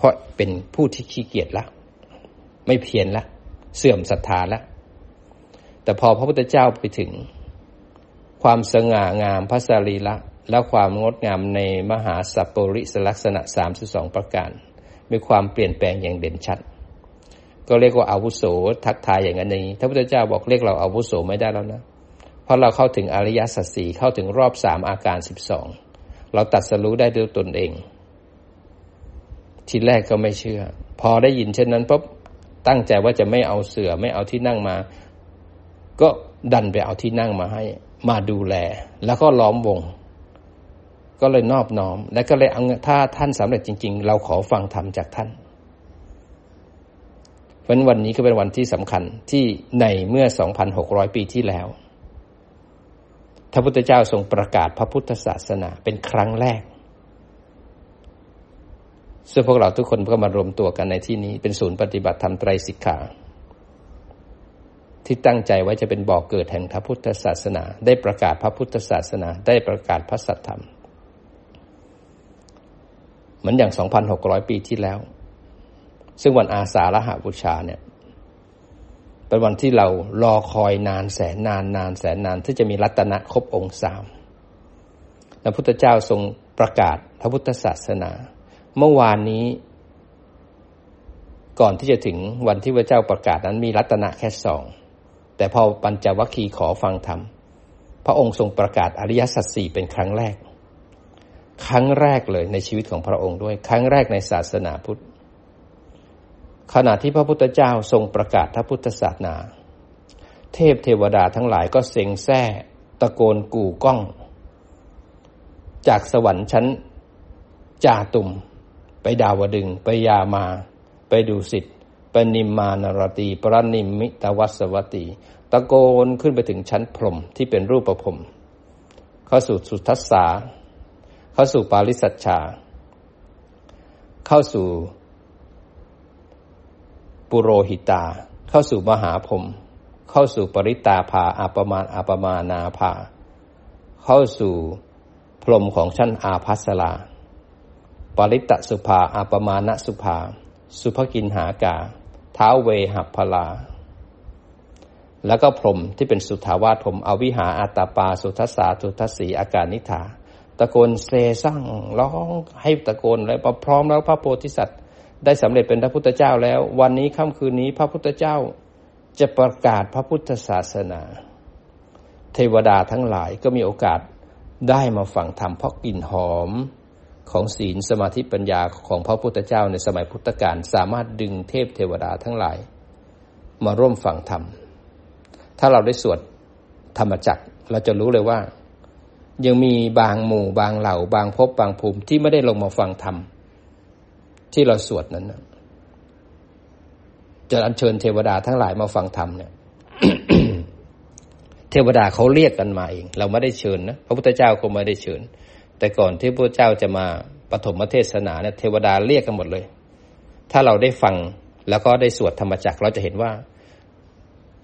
[0.00, 1.64] เพราะเป็นผู้ที่ขี้เกียจละ
[2.66, 3.24] ไม่เพียรละ
[3.78, 4.60] เสื่อมศรัทธาละ
[5.82, 7.10] แต่พอพระพุทธเจ้าไปถึง
[8.42, 10.16] ความสง่างามพระสรีละ
[10.50, 11.60] และความงดงามใน
[11.90, 13.40] มหาสัพปริสลักษณะ
[13.78, 14.50] 32ประการ
[15.10, 16.58] มีความเปลี่ยนแปลงอย่างเด่นชัด
[17.68, 18.42] ก็เรียกว่าอาวุโส
[18.84, 21.82] ทักทายอย่างนั้นนี้พระพุทธเจ้าบอกเรียกเราอาวุโสไม่ได้แล้วนะ
[22.44, 25.66] เพราะเราเข้าถึงอริยสัจสี่เข้าถึงรอบสามอาการสิบสอง
[26.34, 27.72] เราตัดสรู้ได้ด้วยตนเอง
[29.70, 30.60] ทีแรกก็ไม่เชื่อ
[31.00, 32.02] พอได้ยินเช่นนั้นปุ๊บ
[32.68, 34.76] ตั้งใจว่าจะไม่เอาเสือไม่เอาที่นั่งมา
[36.00, 36.08] ก็
[36.52, 37.62] ดันไปเอาที่นั่งมาให้
[38.08, 38.54] มาดูแล
[39.04, 39.80] แล้วก็ล้อมวง
[41.20, 45.28] ก็เลยนอบน้อม และก็เลยเอาถ้าท่านสำเร็จจริง ๆ เราขอฟังธรรมจากท่าน
[47.62, 49.44] เพราะวันนี้ก็เป็นวันที่สำคัญที่
[49.80, 50.26] ในเมื่อ
[50.70, 51.66] 2,600 ปีที่แล้ว
[53.52, 56.60] พระพุทธเจ้าทรงประกาศพระพุทธศาสนาเป็นครั้งแรก
[59.32, 62.98] ซึ่งพวกเราทุกคนก็มารวมตัวกันในที่นี้ เป็นศูนย์ปฏิบัติธรรมไตรสิกขา
[65.06, 70.62] ที่ตั้งใจไว้จะเป็นบ่อกเกิดแห่งพระพุทธศาสนา ได้ประกาศพระพุทธศาสนา ได้ประกาศพระสัทธรรม
[73.38, 73.72] เหมือนอย่าง
[74.10, 74.98] 2,600 ปีที่แล้ว
[76.22, 77.80] ซึ่งวันอาสาฬหาบูชาเนี่ย
[79.28, 79.88] เป็นวันที่เรา
[80.22, 84.04] รอคอยนานแสนนานนานแสนนานที่จะมีรัตนะครบองค์สาม
[85.42, 86.20] พระพุทธเจ้าทรง
[86.58, 88.10] ประกาศพระพุทธศาสนา
[88.78, 89.44] เมื่อวานนี้
[91.60, 94.62] ก่อนที่จะถึงวันที่พระเจ้าประกาศนั้นมีรัตนะแค่สอง
[95.36, 97.20] แต่พอปัญจวัคคีย์ขอฟังธรรม
[98.06, 100.36] พระองค์ทรงประกาศอริยสัจสี่เป็นครั้งแรก
[101.66, 105.00] ครั้งแรกเลยในชีวิตของพระองค์ด้วย ครั้งแรกในศาสนาพุทธ
[106.74, 109.34] ขณะที่พระพุทธเจ้าทรงประกาศพระพุทธศาสนา
[110.54, 112.42] เทพเทวดาทั้งหลายก็เซ็งแซ่
[113.00, 114.00] ตะโกนกู่ก้อง
[115.88, 116.66] จากสวรรค์ชั้น
[117.84, 118.28] จาตุม
[119.02, 120.44] ไปดาวดึงไปยามา
[121.08, 121.74] ไปดูสิทธิ์
[122.14, 125.04] ปนิมานรตีปรนิมิตวัสวัติ
[125.52, 128.18] ตะโกนขึ้นไปถึงชั้นพรมที่เป็นรูปประพรม
[129.26, 130.24] เข้าสู่สุทัศสา
[131.34, 132.38] เข้าสู่ปาริสัชชา
[134.26, 134.66] เข้าสู่
[137.30, 138.04] ปุโรหิตา
[138.50, 139.44] เข้าสู่มหาพรม
[140.10, 142.92] เข้าสู่ปริตาภาอาปมาอาปมานาภา
[144.04, 144.54] เข้าสู่
[145.42, 146.92] พรมของชั้นอาภัสลา
[148.16, 150.18] ปริตตสุภาอาปมาณสุภา
[150.80, 151.76] สุภกินหากา
[152.34, 153.46] เท้าเวหัพลา
[155.26, 160.02] แล้วก็พรมที่เป็นสุทาวาสพรมอวิหาอาตาปา สุทัสสาสุทัสสีอาการนิธา
[160.58, 161.10] ตะโกนเซ
[161.42, 161.62] สั่ง
[161.98, 162.28] ร้อง
[162.62, 164.78] ให้ตะโกนแล้วพร้อมแล้วพระโพธิสัตว์
[165.24, 168.36] ได้สำเร็จเป็นพระพุทธเจ้าแล้ว วันนี้ค่ำคืนนี้พระพุทธเจ้า
[169.20, 171.02] จะประกาศพระพุทธศาสนา
[172.34, 174.00] เทวดาทั้งหลายก็มีโอกาส
[174.70, 176.50] ได้มาฟังธรรมเพราะกลิ่นหอม
[177.32, 182.56] ของศีลสมาธิปัญญาของพระพุทธเจ้าในสมัยพุทธกาลสามารถดึงเทพเทวดาทั้งหลาย
[183.64, 184.42] มาร่วมฟังธรรม
[185.58, 186.18] ถ้าเราได้สวด
[186.98, 188.38] ธรรมจักรเราจะรู้เลยว่า
[189.46, 193.16] ยังมีบางหมู่บางเหล่า บางภพบางภูมิที่ไม่ได้ลงมาฟังธรรม
[194.54, 195.40] ที่เราสวดนั้นนะ
[197.50, 199.52] จะอัญเชิญเทวดาทั้งหลายมาฟังธรรมเนี่ย
[201.70, 205.20] เทวดาเขาเรียกกันมาเอง เราไม่ได้เชิญนะพระพุทธเจ้าก็ไม่ได้เชิญ
[205.80, 207.06] แต่ก่อนที่พระเจ้าจะมา
[207.50, 209.64] ปฐมเทศนาเนี่ยเทวดาเรียกกันหมดเลย
[210.52, 211.14] ถ้าเราได้ฟัง
[211.70, 213.30] แล้วก็ได้สวดธรรมจักรเราจะเห็นว่า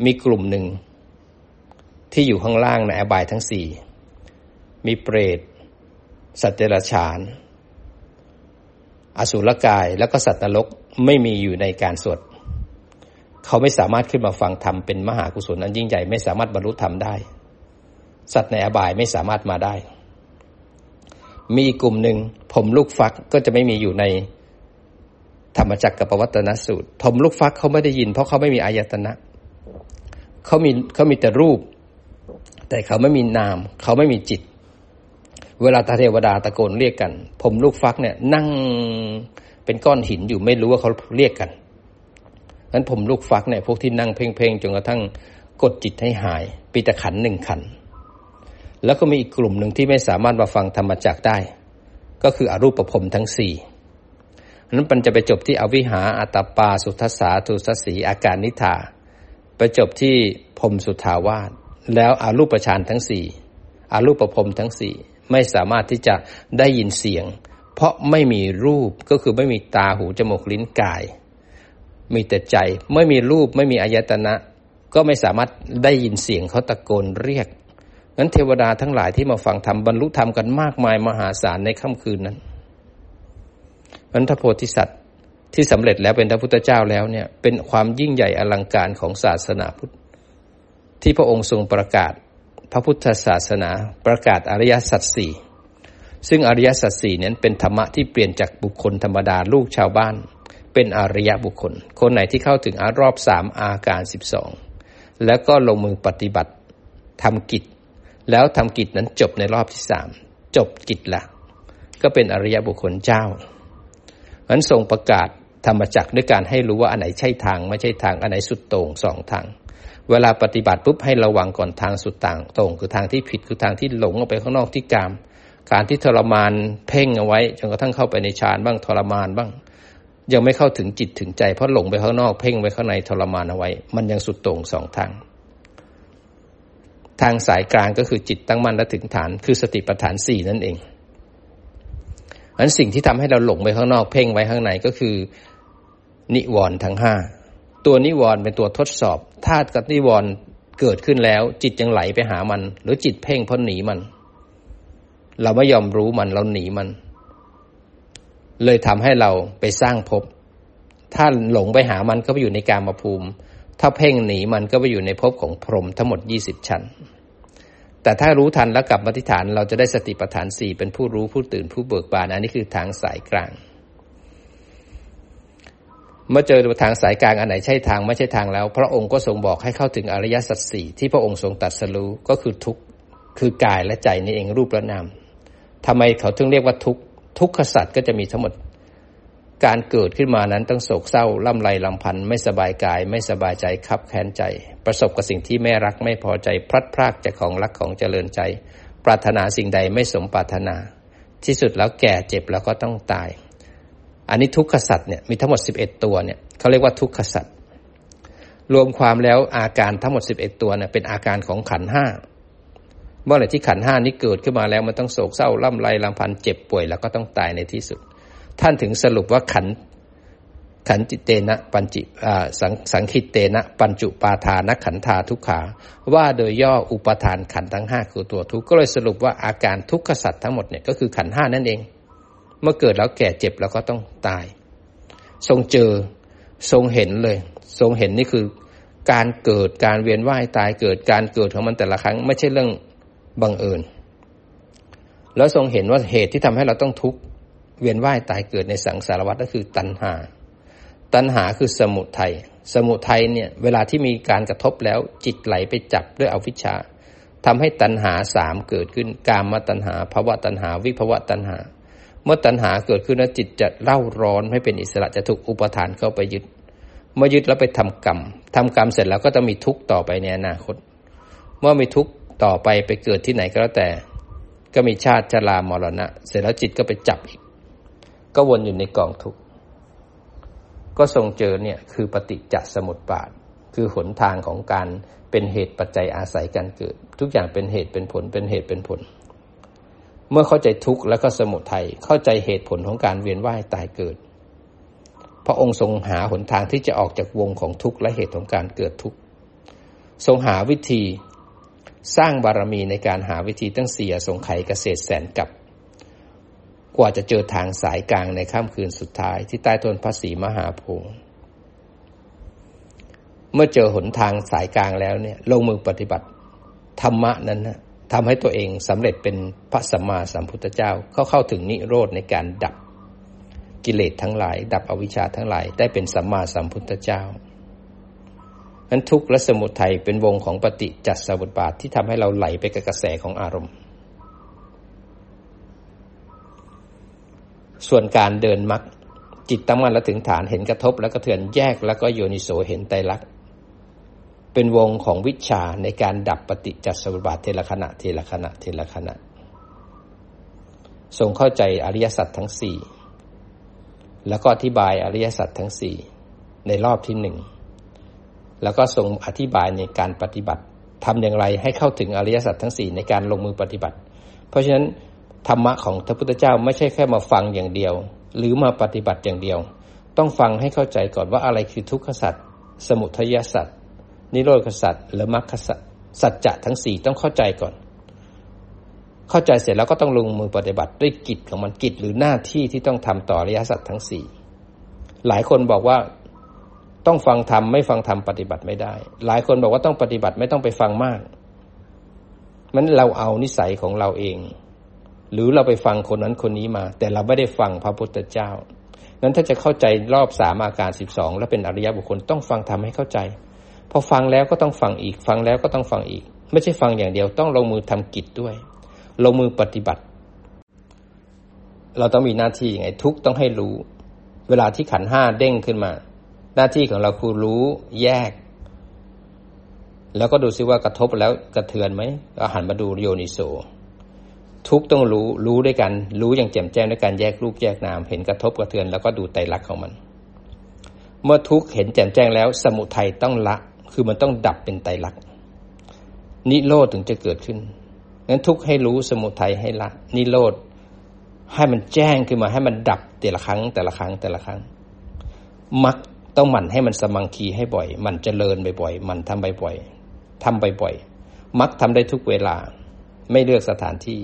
[0.05, 0.65] มีกลุ่มหนึ่ง
[2.13, 3.67] ที่อยู่ข้างล่างในอบายทั้งสี่
[4.87, 5.41] มีเปรต
[6.43, 7.19] สัตว์เดรัจฉาน
[9.19, 10.67] อสุรกายแล้วก็สัตว์นรก
[11.07, 12.19] ไม่มีอยู่ในการสวด
[13.47, 17.15] เขาไม่สามารถขึ้นมาฟังธรรมเป็นมหากุศลนั้นยิ่งใหญ่ไม่สามารถบรรลุธรรมได้
[18.35, 19.75] สัตว์ในอบายไม่สามารถมาได้
[21.57, 22.17] มีกลุ่มหนึ่ง
[22.53, 24.05] ผมลูกฟักก็จะไม่มีอยู่ใน
[25.59, 29.13] ธรรมจักรกับปวัตนสูตร ผมลูกฟักเขาไม่ได้ยิน เพราะเขาไม่มีอายตนะ
[30.47, 31.59] เขามีเขามีแต่รูป
[32.69, 34.41] แต่เขาไม่มีนาม เขาไม่มีจิต
[35.63, 38.47] เวลาตาเทวดาตะโกนเรียกกัน ผมลูกฟักเนี่ย นั่ง
[39.65, 41.51] เป็นก้อนหินอยู่ไม่รู้ว่าเขาเรียกกัน
[42.73, 45.01] นั้นผมลูกฟักเนี่ยพวกที่นั่งเพ่งๆจนกระทั่ง
[45.63, 47.61] กดจิตให้หายปีตะขันหนึ่งขัน
[48.85, 51.39] แล้วก็มีอีกกลุ่มหนึ่งที่ไม่สามารถมาฟังธรรมจักได้
[52.23, 53.53] ก็คืออรูปภพทั้งสี่
[54.75, 58.75] นั้นมันจะไปจบที่อวิหาอัตปาสุทัสสาทุสสีอาการนิธา
[59.57, 60.17] ไปจบที่
[60.59, 61.51] พรมสุทาวาส
[61.95, 63.25] แล้วอารูปฌานทั้งสี่
[63.93, 64.95] อารูปภพทั้งสี่
[65.31, 66.15] ไม่สามารถที่จะ
[66.59, 67.25] ได้ยินเสียง
[67.75, 71.03] เพราะไม่มีรูปก็คือไม่มีตาหูจมูกลิ้นกาย
[72.15, 72.57] มีแต่ใจ
[72.95, 74.35] ไม่มีรูปไม่มีอายตนะ
[74.95, 75.51] ก็ไม่สามารถ
[75.85, 77.47] ได้ยินเสียงเขาตะโกนเรียก
[78.17, 82.37] งั้นเทวดาทั้งหลายที่มาฟังธรรมบรรลุธรรมกันมากมายมหาศาลในค่ำคืนนั้น
[84.13, 84.99] นั้นพระโพธิสัตว์
[85.55, 89.93] ที่สำเร็จแล้วเป็นพระพุทธเจ้าแล้วเนี่ย เป็นความยิ่งใหญ่อลังการของศาสนาพุทธ
[91.03, 92.13] ที่พระองค์ทรงประกาศ
[92.73, 93.71] พระพุทธศาสนา
[94.07, 95.33] ประกาศอริยสัจสี่
[96.29, 100.15] ซึ่งอริยสัจสี่นั้นเป็นธรรมะที่เปลี่ยนจากบุคคลธรรมดาลูกชาวบ้าน
[100.75, 104.51] เป็นอริยบุคคล คนไหนที่เข้าถึงอารอบสามอาการสิบสอง
[105.27, 106.53] แล้วก็ลงมือปฏิบัติ
[107.23, 107.63] ทำกิจ
[108.31, 110.09] แล้วทำกิจนั้นจบในรอบที่สาม
[110.57, 111.23] จบกิจละ
[112.03, 113.25] ก็เป็นอริยบุคคลเจ้า
[114.51, 115.29] นั้นทรงประกาศ
[115.67, 119.47] ธรรมจักด้วยการให้รู้ว่าอันไหนใช่ทางไม่ใช่ทางอันไหนสุดโต่งสองทาง
[120.11, 125.13] เวลาปฏิบัติปุ๊บให้ระวังก่อนทางสุดต่างตรง คือทางที่ผิดคือทางที่หลงออกไปข้างนอกที่กาม
[125.73, 126.53] การที่ทรมาน
[126.89, 129.51] เพ่งเอาไว้จนกระทั่งเข้าไปในฌานบ้างทรมานบ้าง
[130.33, 135.11] ยังไม่เข้าถึงจิตถึงใจเพราะหลงไปข้างนอกเพ่งไปข้างในทรมานเอาไว้ มันยังสุดโต่งสองทาง
[137.23, 140.77] ทางสายกลางก็คือจิตตั้งมั่นและถึงฐาน คือสติปัฏฐานสี่นั่นเอง
[142.59, 145.15] อันสิ่งที่ทำให้เราหลงไปข้างนอกเพ่งไว้ข้างในก็คือ
[146.35, 147.15] นิวรณ์ทั้งห้า
[147.87, 150.31] ตัวนิวรณ์เป็นตัวทดสอบธาตุกับนิวรณ์
[150.81, 153.99] เกิดขึ้นแล้ว จิตยังไหลไปหามัน หรือจิตเพ่งเพราะหนีมัน
[155.43, 156.89] เราไม่ยอมรู้มันเราหนีมัน
[158.65, 160.23] เลยทำให้เราไปสร้างภพ
[161.15, 163.29] ถ้าหลงไปหามันก็ไปอยู่ในกามภูมิ
[163.81, 166.83] ถ้าเพ่งหนีมันก็ไปอยู่ในภพของพรหมทั้งหมดยี่สิบชั้น
[168.03, 173.51] แต่ถ้ารู้ทันแล้วกลับมาที่ฐาน เราจะได้สติปัฏฐานสี่เป็นผู้รู้ผู้ตื่นผู้เบิกบาน อันนี้คือทางสายกลาง
[176.31, 182.83] เมื่อเจอทางสายกลางอันไหนใช่ทางไม่ใช่ทางแล้ว พระองค์ก็ทรงบอกให้เข้าถึงอริยสัจสี่ที่พระองค์ทรงตัดสรู้ก็คือทุกข์
[183.39, 185.07] คือกายและใจนี่เองรูปและนาม
[185.87, 187.03] ทำไมเขาถึงเรียกว่าทุกข์
[187.39, 188.53] ทุกขสัจก็จะมีทั้งหมด
[189.65, 194.43] การเกิดขึ้นมานั้นต้องโศกเศร้าล่ำไรลำพันไม่สบายกาย ไม่สบายใจคับแค้นใจ
[194.85, 198.41] ประสบกับสิ่งที่ไม่รักไม่พอใจ พลัดพรากจากของรักของเจริญใจ
[199.05, 200.77] ปรารถนาสิ่งใดไม่สมปรารถนา
[201.45, 203.29] ที่สุดแล้วแก่เจ็บแล้วก็ต้องตาย
[204.31, 207.53] อันนี้ทุกขสัตว์เนี่ยมีทั้งหมดสิบเอ็ดตัวเนี่ยเขาเรียกว่าทุกขสัตว์
[208.75, 212.05] รวมความแล้วอาการทั้งหมดสิบเอ็ดตัวเนี่ยเป็นอาการของขันห้า
[213.25, 218.01] เมื่อไหร่ที่ขันห้านี้เกิดขึ้นมาแล้วมันต้องโศกเศร้าล่ำไรลำพันเจ็บป่วยแล้วก็ต้องตายในที่สุด
[218.61, 219.67] ท่านถึงสรุปว่าขัน
[220.89, 222.03] ขันจิเตนะปัญจิ
[222.61, 225.61] สังสังคิตเตนะ ปัญจุปาทานขันธาทุกขา
[226.15, 231.81] ว่าโดยย่ออุปทานขันทั้งห้าคือตัวทุกข์ก็เลยสรุปว่าอาการทุกขสัตว์ทั้งหมดเนี่ยก็คือขันห้านั่นเอง
[232.63, 234.45] เมื่อเกิดแล้วแก่เจ็บแล้วก็ต้องตาย
[235.49, 235.91] ทรงเจอ
[236.71, 237.37] ทรงเห็นเลย
[237.81, 238.45] ทรงเห็นนี่คือ
[239.13, 242.71] การเกิดการเวียนว่ายตายเกิดการเกิดของมันแต่ละครั้ง ไม่ใช่เรื่อง
[243.43, 243.81] บังเอิญ
[245.37, 247.19] แล้วทรงเห็นว่าเหตุที่ทำให้เราต้องทุกข์
[247.81, 250.13] เวียนว่ายตายเกิดในสังสารวัฏก็คือตัณหา
[251.15, 252.33] ตัณหาคือสมุทัย
[252.75, 256.75] สมุทัยเนี่ยเวลาที่มีการกระทบแล้วจิตไหลไปจับด้วยอวิชชา
[257.47, 261.59] ทำให้ตัณหาสามเกิดขึ้น กามตัณหาภวะตัณหา วิภวะตัณหา
[262.25, 266.45] เมื่อตัณหาเกิดขึ้นแล้วจิตจะเล่าร้อนให้เป็นอิสระจะถูกอุปทานเข้าไปยึด
[267.17, 268.19] เมื่อยึดแล้วไปทำกรรม
[268.57, 270.77] ทำกรรมเสร็จแล้วก็จะมีทุกข์ต่อไปในอนาคต
[271.61, 272.13] เมื่อมีทุกข์
[272.45, 273.89] ต่อไปไปเกิดที่ไหนก็แล้วแต่
[274.75, 277.41] ก็มีชาติชรามรณะ เสร็จแล้วจิตก็ไปจับอีก
[278.37, 279.41] ก็วนอยู่ในกองทุกข์
[280.99, 283.31] ก็ทรงเจอเนี่ยคือปฏิจจสมุปบาท
[283.75, 284.89] คือหนทางของการ
[285.31, 289.01] เป็นเหตุปัจจัยอาศัยการเกิด ทุกอย่างเป็นเหตุเป็นผลเป็นเหตุเป็นผล
[290.31, 294.17] เมื่อเข้าใจทุกข์แล้วก็สมุทัยเข้าใจเหตุผลของการเวียนว่ายตายเกิด
[295.47, 299.19] พระองค์ทรงหาหนทางที่จะออกจากวงของทุกข์และเหตุของการเกิดทุกข์
[300.27, 301.03] ทรงหาวิธี
[302.17, 305.49] สร้างบารมีในการหาวิธีตั้งเสียสงไขเกษตรแสนกับ
[306.99, 311.11] กว่าจะเจอทางสายกลางในค่ำคืนสุดท้ายที่ใต้ต้นพระศรีมหาโพธิ์
[313.55, 316.27] เมื่อเจอหนทางสายกลางแล้วเนี่ย ลงมือปฏิบัติ
[317.03, 317.79] ธรรมะนั้นนะ
[318.13, 319.37] ทำให้ตัวเองสำเร็จเป็น
[319.73, 322.75] พระสัมมาสัมพุทธเจ้าเข้าเข้าถึงนิโรธในการดับ
[323.85, 327.23] กิเลสทั้งหลาย ดับอวิชชาทั้งหลาย ได้เป็นสัมมาสัมพุทธเจ้า
[328.91, 333.73] นั้นทุกข์และสมุทัยเป็นวงของปฏิจจสมุปบาทที่ทำให้เราไหลไปกับกระแสของอารมณ์
[337.89, 338.83] ส่วนการเดินมัก
[339.51, 343.29] จิตตั้งมั่นและถึงฐานเห็นกระทบแล้วก็เถือนแยกแล้วก็โยนิโสเห็นไตรลักษณ์
[344.55, 349.15] เป็นวงของวิชาในการดับปฏิจจสมุปบาทเทละขณะเทละขณะเทละขณะ
[351.19, 352.77] ทรงเข้าใจอริยสัจทั้งสี่
[354.29, 355.97] แล้วก็อธิบายอริยสัจทั้งสี่
[356.67, 357.37] ในรอบที่หนึ่ง
[358.63, 360.63] แล้วก็ทรงอธิบายในการปฏิบัติ
[361.05, 363.97] ทำอย่างไรให้เข้าถึงอริยสัจทั้งสี่ในการลงมือปฏิบัติ
[364.49, 364.85] เพราะฉะนั้น
[365.49, 367.95] ธรรมะของพระพุทธเจ้าไม่ใช่แค่มาฟังอย่างเดียว
[368.39, 369.59] หรือมาปฏิบัติอย่างเดียว
[370.19, 372.35] ต้องฟังให้เข้าใจก่อนว่าอะไรคือทุกขสัจ
[372.89, 373.67] สมุทัยสัจ
[374.35, 375.79] นิโรธสัจและมรรคสัจ
[376.21, 377.75] สัจจะทั้งสี่ต้องเข้าใจก่อน
[379.31, 384.25] เข้าใจเสร็จแล้วก็ต้องลงมือปฏิบัติด้วยกิจของมันกิจหรือหน้าที่ที่ต้องทำต่อริยะสัจทั้งสี่
[385.29, 385.99] หลายคนบอกว่า
[387.07, 388.95] ต้องฟังธรรมไม่ฟังธรรมปฏิบัติไม่ได้
[389.27, 391.21] หลายคนบอกว่าต้องปฏิบัติไม่ต้องไปฟังมาก
[392.75, 394.37] มันเราเอานิสัยของเราเอง
[395.33, 398.51] หรือเราไปฟังคนนั้นคนนี้มา แต่เราไม่ได้ฟังพระพุทธเจ้า
[399.23, 403.19] นั้นถ้าจะเข้าใจรอบสามอาการสิบสองแล้วเป็นอริยบุคคลต้องฟังธรรมให้เข้าใจ
[403.91, 408.55] พอฟังแล้วก็ต้องฟังอีก ฟังแล้วก็ต้องฟังอีก ไม่ใช่ฟังอย่างเดียวต้องลงมือทำกิจด้วย
[409.25, 410.03] ลงมือปฏิบัติ
[411.99, 413.75] เราต้องมีหน้าที่ยังไงทุกต้องให้รู้
[414.49, 415.93] เวลาที่ขันห้าเด้งขึ้นมา
[416.57, 417.63] หน้าที่ของเราคือรู้
[418.03, 418.31] แยก
[420.17, 422.03] แล้วก็ดูซิว่ากระทบแล้วกระเทือนไหม
[422.37, 423.39] ก็หันมาดูโยนิโส
[424.69, 429.93] ทุกต้องรู้รู้ด้วยกัน รู้อย่างแจ่มแจ้งด้วยการแยกรูปแยกนาม เห็นกระทบกระเทือนแล้วก็ดูไตรลักษณ์ของมัน
[431.25, 433.57] เมื่อทุกเห็นแจ่มแจ้งแล้ว สมุทัยต้องละ
[433.93, 435.21] คือมันต้องดับเป็นไตรลักษณ์
[436.51, 437.59] นิโรธถึงจะเกิดขึ้น
[438.29, 440.55] งั้นทุกให้รู้สมุทัยให้ละ นิโรธ
[441.55, 444.59] ให้มันแจ้งขึ้นมาให้มันดับแต่ละครั้ง แต่ละครั้งแต่ละครั้ง
[445.85, 445.97] มัก
[446.37, 452.57] ต้องหมั่นให้มันสมังคีให้บ่อย มันเจริญบ่อยๆมันทำบ่อยๆทำบ่อยๆมักทำได้ทุกเวลา
[453.33, 454.21] ไม่เลือกสถานที่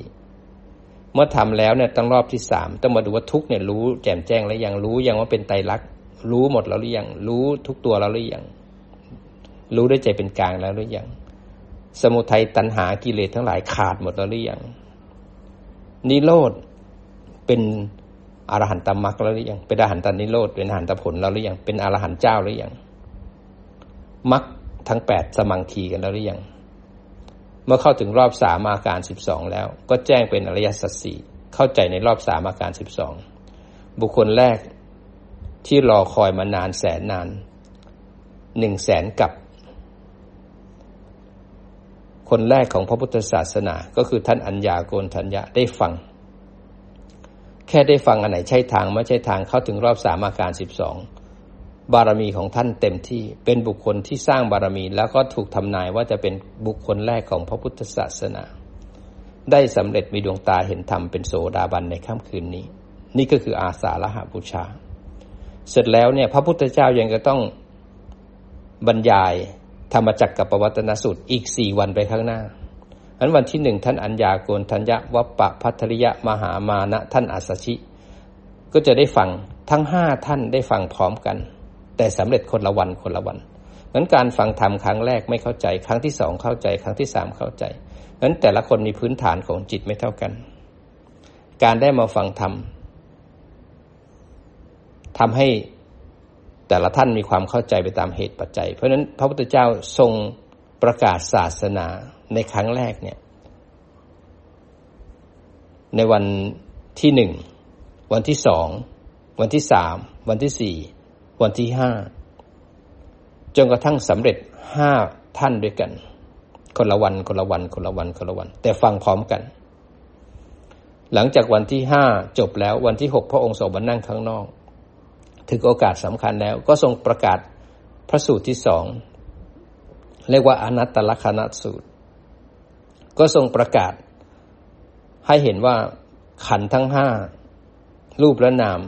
[1.14, 5.88] เมื่อทำแล้วเนี่ยต้องรอบที่สามต้องมาดูว่าทุกเนี่ยรู้แจ่มแจ้งแล้วยังรู้ยังว่าเป็นไตรลักษณ์
[6.30, 8.44] รู้หมดแล้วหรือยังรู้ทุกตัวแล้วหรือยัง
[9.76, 11.06] รู้ด้วยใจเป็นกลางแล้วหรือยัง
[12.00, 14.60] สมุทัยตัณหากิเลสทั้งหลายขาดหมดแล้วหรือยัง
[16.08, 16.52] นิโรธ
[17.46, 17.60] เป็น
[18.50, 22.72] อรหันตมรรคแล้วหรือยังเป็นอรหันตนิโรธเป็นอรหันตผลแล้วหรือยังเป็นอรหันต์เจ้าหรือยัง
[24.32, 24.42] มรรค
[24.88, 26.40] ทั้งแปดสมังคีกันแล้วหรือยัง
[27.66, 31.18] เมื่อเข้าถึงรอบสามอาการสิบสองแล้ว ก็แจ้งเป็นอริยสัจสี่
[31.54, 33.14] เข้าใจในรอบสามอาการสิบสอง
[34.00, 34.58] บุคคลแรก
[35.66, 37.28] ที่รอคอยมานานแสนนาน
[38.58, 39.30] หนึ่งแสนกับ
[42.30, 45.92] คนแรกของพระพุทธศาสนา ก็คือท่านอัญญาโกนทัญญาได้ฟัง
[47.68, 50.96] แค่ได้ฟังอันไหนใช่ทางไม่ใช่ทางเข้าถึงรอบสามอาการสิบสอง
[51.92, 56.34] บารมีของท่านเต็มที่เป็นบุคคลที่สร้างบารมี แล้วก็ถูกทำนายว่าจะเป็น
[56.66, 58.44] บุคคลแรกของพระพุทธศาสนา
[59.50, 62.64] ได้สำเร็จมีดวงตาเห็นธรรมเป็นโสดาบันในค่ำคืนนี้
[63.16, 64.64] นี่ก็คืออาสาละหบูชา
[65.70, 67.40] เสร็จแล้วเนี่ยพระพุทธเจ้ายังจะต้อง
[68.86, 69.34] บรรยาย
[69.94, 72.40] ธรรมจักรกับปวัตนสูตรอีกสี่วันไปข้างหน้า
[73.18, 77.74] อันวันที่หนึ่งท่านอัญญาโกนทัญญะวัปปะพัทริยะมหามานะท่านอัสชิ
[78.72, 79.28] ก็จะได้ฟัง
[79.70, 81.36] ทั้งห้าท่านได้ฟังพร้อมกัน
[81.96, 83.38] แต่สำเร็จคนละวันคนละวัน
[83.94, 87.64] นั้นการฟังธรรมครั้งแรกไม่เข้าใจ ครั้งที่สองเข้าใจ ครั้งที่สามเข้าใจ
[88.22, 90.32] นั้นแต่ละคนมีพื้นฐานของจิตไม่เท่ากัน
[91.62, 92.52] การได้มาฟังธรรม
[95.18, 95.48] ทำให้
[96.68, 99.66] แต่ละท่านมีความเข้าใจไปตามเหตุปัจจัย เพราะฉะนั้นพระพุทธเจ้า
[99.98, 100.12] ทรง
[100.82, 101.86] ประกาศศาสนา
[102.34, 103.18] ในครั้งแรกเนี่ย
[105.96, 106.24] ในวัน
[107.00, 107.32] ที่หนึ่ง
[108.12, 108.68] วันที่สอง
[109.40, 109.96] วันที่สาม
[110.28, 110.76] วันที่สี่
[111.40, 111.90] วันที่ห้า
[113.56, 114.36] จนกระทั่งสำเร็จ
[114.76, 114.90] ห้า
[115.38, 115.90] ท่านด้วยกัน
[116.76, 119.42] คนละวันคนละวันคนละวันคนละวัน แต่ฟังพร้อมกัน
[121.14, 122.04] หลังจากวันที่ห้า
[122.38, 124.46] จบแล้ววันที่หกพระองค์ทรงมานั่งข้างนอก
[125.48, 127.38] ถึงโอกาสสำคัญแล้ว ก็ทรงประกาศ
[128.08, 128.84] พระสูตรที่สอง
[130.30, 131.86] เรียกว่าอนัตตลกนัสูตร
[133.18, 133.92] ก็ทรงประกาศ
[135.26, 135.76] ให้เห็นว่า
[136.46, 137.06] ขันทั้งห้า
[138.22, 138.80] รูปและนาม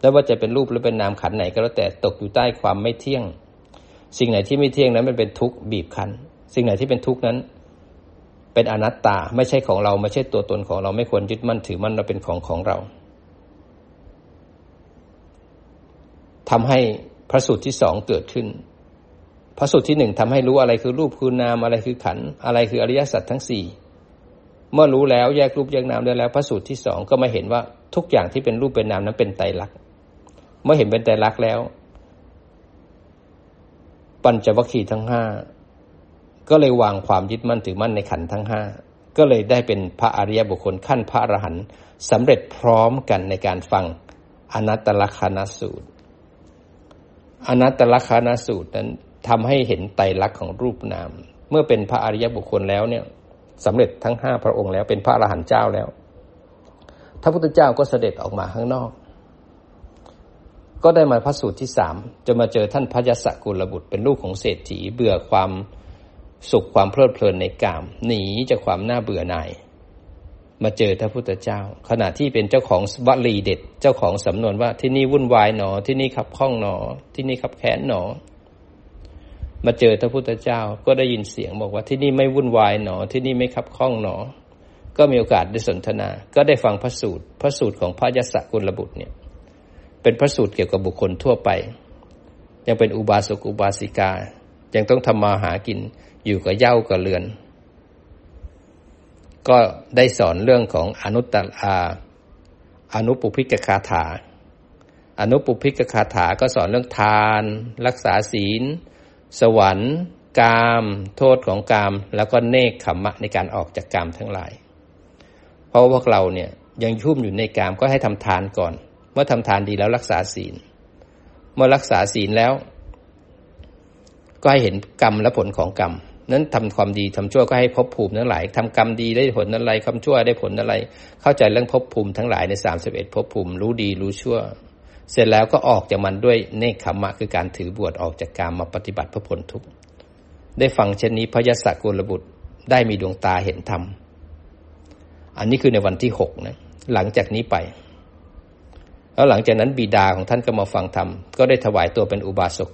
[0.00, 3.24] และว่าจะเป็นรูปหรือเป็นนามขันไหนก็แล้วแต่ตกอยู่ใต้ความไม่เที่ยง
[4.18, 6.10] สิ่งไหนที่ไม่เที่ยงนั้นมันเป็นทุกข์บีบคั้น
[6.54, 7.36] สิ่งไหนที่เป็นทุกข์นั้น
[8.54, 12.76] เป็นอนัตตาไม่ใช่ของเราไม่ใช่ตัวตนของเราไม่ควรยึดมั่นถือมั่นเราเป็นของของเรา
[16.50, 16.78] ทำให้
[17.30, 18.46] พระสูตรที่สองเกิดขึ้น
[19.58, 23.64] พระสูตรที่หนึ่งทำให้รู้อะไรคือรูปคือนามอะไรคือขันอะไรคืออริยสัจทั้งสี่
[24.72, 27.60] เมื่อรู้แล้วแยกรูปแยกนามได้แล้ว พระสูตรที่สองก็มาเห็นว่า
[27.94, 29.76] ทุกอย่างที่เป็นรูปเป็นนามนั้นเป็นไตรลักษณ์
[30.64, 31.58] เมื่อเห็นเป็นไตรลักษ์แล้ว
[34.24, 35.22] ปัญจวัคคีย์ทั้งห้า
[36.50, 38.62] ก็เลยวางความยึดมั่นถือมั่นในขันทั้งห้า
[39.16, 41.64] ก็เลยได้เป็นพระอริยบุคคลขั้นพระอรหันต์
[42.10, 43.84] สำเร็จพร้อมกันในการฟัง
[44.54, 45.86] อนัตตลกนสูตร
[47.48, 48.88] อนัตตลกนาสูตรนั้น
[49.28, 51.10] ทำให้เห็นไตรลักษณ์ของรูปนาม
[51.50, 53.04] เมื่อเป็นพระอริยบุคคลแล้วเนี่ย
[53.64, 55.88] สำเร็จทั้งห้าพระองค์แล้วเป็นพระอรหันต์เจ้าแล้ว
[57.22, 58.90] พระพุทธเจ้าก็เสด็จออกมาข้างนอก
[60.84, 65.50] ก็ได้มาพระสูตรที่สามจะมาเจอท่านพระยศกุลบุตรเป็นลูกของเศรษฐีเบื่อความ
[66.50, 69.50] สุขความเพลิดเพลินในกาม หนีจากความน่าเบื่อหน่าย
[70.62, 76.76] มาเจอพระพุทธเจ้า ขณะที่เป็นเจ้าของวลีเด็ด เจ้าของสำนวนว่าที่นี่วุ่นวายหนอ ที่นี่ขับข้องหนอ
[77.14, 78.02] ที่นี่ขับแค้นหนอ
[79.66, 84.16] มาเจอพระพุทธเจ้าก็ได้ยินเสียงบอกว่าที่นี่ไม่วุ่นวายหนอ ที่นี่ไม่ขับข้องหนอ
[84.98, 89.12] ก็มีโอกาสได้สนทนา ก็ได้ฟังพระสูตร พระสูตรของพระยศกุลบุตรเนี่ย
[90.02, 91.50] เป็นพระสูตรเกี่ยวกับบุคคลทั่วไป
[92.66, 94.10] ยังเป็นอุบาสกอุบาสิกา
[94.74, 95.78] ยังต้องทำมาหากิน
[96.26, 97.22] อยู่กับเย่ากับเรือน
[99.48, 99.56] ก็
[99.96, 101.76] ได้สอนเรื่องของอนุตตา
[102.94, 104.04] อนุปุพิกคาถา
[105.20, 107.42] อนุปุพิกคาถาก็สอนเรื่องทาน
[107.86, 108.62] รักษาศีล
[109.40, 109.94] สวรรค์
[110.40, 110.84] กาม
[111.16, 114.52] โทษของกาม แล้วก็เนคขมมะในการออกจากกามทั้งหลาย
[115.68, 116.50] เพราะว่าพวกเราเนี่ย
[116.82, 118.74] ยังชุ่มอยู่ในกามก็ให้ทำทานก่อน
[119.12, 120.54] เมื่อทำทานดีแล้วรักษาศีล
[121.54, 122.52] เมื่อรักษาศีลแล้ว
[124.42, 125.92] ก็ให้เห็นกรรมและผลของกรรม
[126.32, 130.74] นั้นทำความดีทำชั่วก็ให้ภพภูมิทั้งหลายทำกรรมดีได้ผลอะไรคำชั่วได้ผลอะไร
[131.22, 134.38] เข้าใจเรื่องภพภูมิทั้งหลายในสามสิบเอ็ดภพภูมิรู้ดีรู้ชั่ว
[135.12, 139.66] เสร็จแล้วก็ออกจากมันด้วยเนคขมะคือการถือบวชออกจากการมาปฏิบัติเพื่อผลทุกข์
[140.58, 142.26] ได้ฟังเช่นนี้พระยศกุลบุตร
[142.70, 143.82] ได้มีดวงตาเห็นธรรม
[145.38, 146.56] อันนี้คือในวันที่หกนะ
[146.94, 147.56] หลังจากนี้ไป
[149.14, 151.08] แล้วหลังจากนั้นบิดาของท่านก็มาฟังธรรม
[151.38, 152.70] ก็ได้ถวายตัวเป็นอุบาสก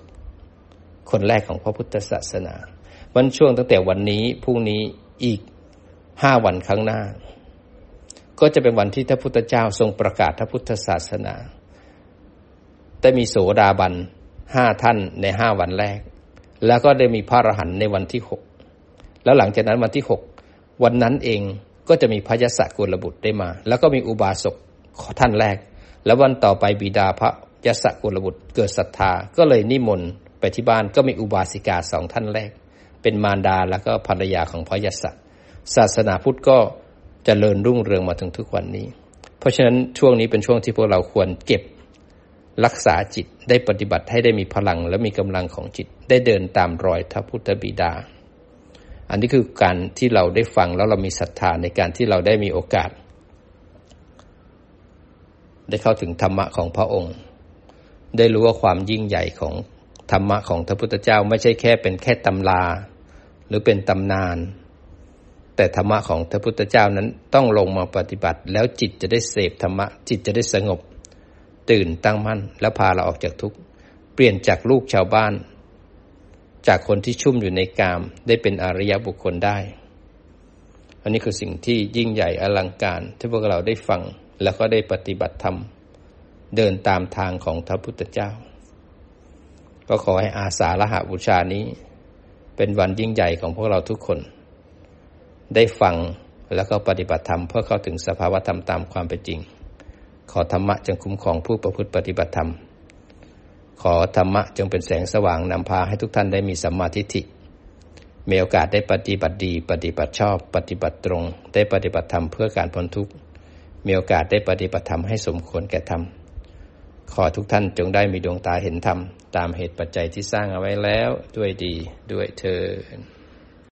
[1.10, 2.54] คนแรกของพระพุทธศาสนา
[3.14, 4.80] วันช่วงตั้งแต่วันนี้พรุ่งนี้
[5.24, 5.40] อีก
[6.22, 7.00] ห้าวันข้างหน้า
[8.40, 11.34] ก็จะเป็นวันที่พระพุทธเจ้าทรงประกาศพระพุทธศาสนา
[13.02, 13.94] ได้มีโสดาบัน
[14.54, 15.98] ห้าท่านในห้าวันแรก
[16.66, 18.40] แล้วก็ได้มีพระอรหันต์ในวันที่หก
[19.24, 20.20] แล้วหลังจากนั้นวันที่หก
[20.84, 21.40] วันนั้นเอง
[21.88, 24.56] ก็จะมีพระยศกุลบุตรได้มา แล้วก็มีอุบาสก
[25.20, 25.56] ท่านแรก
[26.06, 27.30] แล้ววันต่อไปบิดาพระ
[27.66, 32.50] ยศกุลบุตรเกิดศรัทธาก็เลยนิมนต์ไปที่บ้านก็มีอุบาสิกาสองท่านแรก
[33.02, 35.04] เป็นมารดาแล้วก็ภรรยาของพระยศ
[35.74, 36.70] ศาสนาพุทธก็จ
[37.24, 38.86] เจริญรุ่งเรืองมาถึงทุกวันนี้
[39.38, 41.62] เพราะฉะนั้นช่วงนี้เป็นช่วงที่พวกเราควรเก็บ
[42.64, 47.92] รักษาจิตได้ปฏิบัติให้ได้มีพลังและมีกำลังของจิตได้เดินตามรอยทพุทธบิดา
[49.10, 52.90] อันนี้คือการที่เราได้ฟังแล้วเรามีศรัทธาในการที่เราได้มีโอกาส
[55.68, 57.14] ได้เข้าถึงธรรมะของพระองค์
[58.16, 59.54] ได้รู้ว่าความยิ่งใหญ่ของ
[60.12, 62.62] ธรรมะของพระพุทธเจ้าไม่ใช่แค่เป็นแค่ตำรา
[63.48, 64.36] หรือเป็นตำนาน
[65.56, 70.80] แต่ธรรมะของพระพุทธเจ้านั้นต้องลงมาปฏิบัติ แล้วจิตจะได้เสพธรรมะ จิตจะได้สงบ
[71.70, 73.56] ตื่นตั้งมั่น แล้วพาเราออกจากทุกข์
[74.14, 75.32] เปลี่ยนจากลูกชาวบ้าน
[76.68, 79.58] จากคนที่ชุ่มอยู่ในกามได้เป็นอริยบุคคลได้
[81.02, 84.02] อันนี้คือสิ่งที่ยิ่งใหญ่อลังการที่พวกเราได้ฟัง
[84.42, 85.56] แล้วก็ได้ปฏิบัติธรรม
[86.56, 88.30] เดินตามทางของพระพุทธเจ้า
[89.88, 91.64] ก็ขอให้อาสาละหะบูชานี้
[92.56, 94.18] เป็นวันยิ่งใหญ่ของพวกเราทุกคน
[95.54, 95.96] ได้ฟัง
[96.54, 99.40] แล้วก็ปฏิบัติธรรมเพื่อเข้าถึงสภาวธรรมตามความเป็นจริง
[100.30, 102.50] ขอธรรมะจงคุ้มครองผู้ประพฤติปฏิบัติธรรม
[103.82, 107.22] ขอธรรมะจงเป็นแสงสว่างนำพาให้ทุกท่านได้มีสัมมาทิฏฐิ
[108.30, 111.22] มีโอกาสได้ปฏิบัติดี ปฏิบัติชอบ ปฏิบัติตรง
[111.54, 113.12] ได้ปฏิบัติธรรมเพื่อการพ้นทุกข์
[113.86, 116.02] มีโอกาสได้ปฏิบัติธรรมให้สมควรแก่ธรรม
[117.12, 118.98] ขอทุกท่านจงได้มีดวงตาเห็นธรรม
[119.36, 121.74] ตามเหตุปัจจัยที่สร้างเอาไว้แล้วด้วยดี
[122.12, 122.62] ด้วยเธอ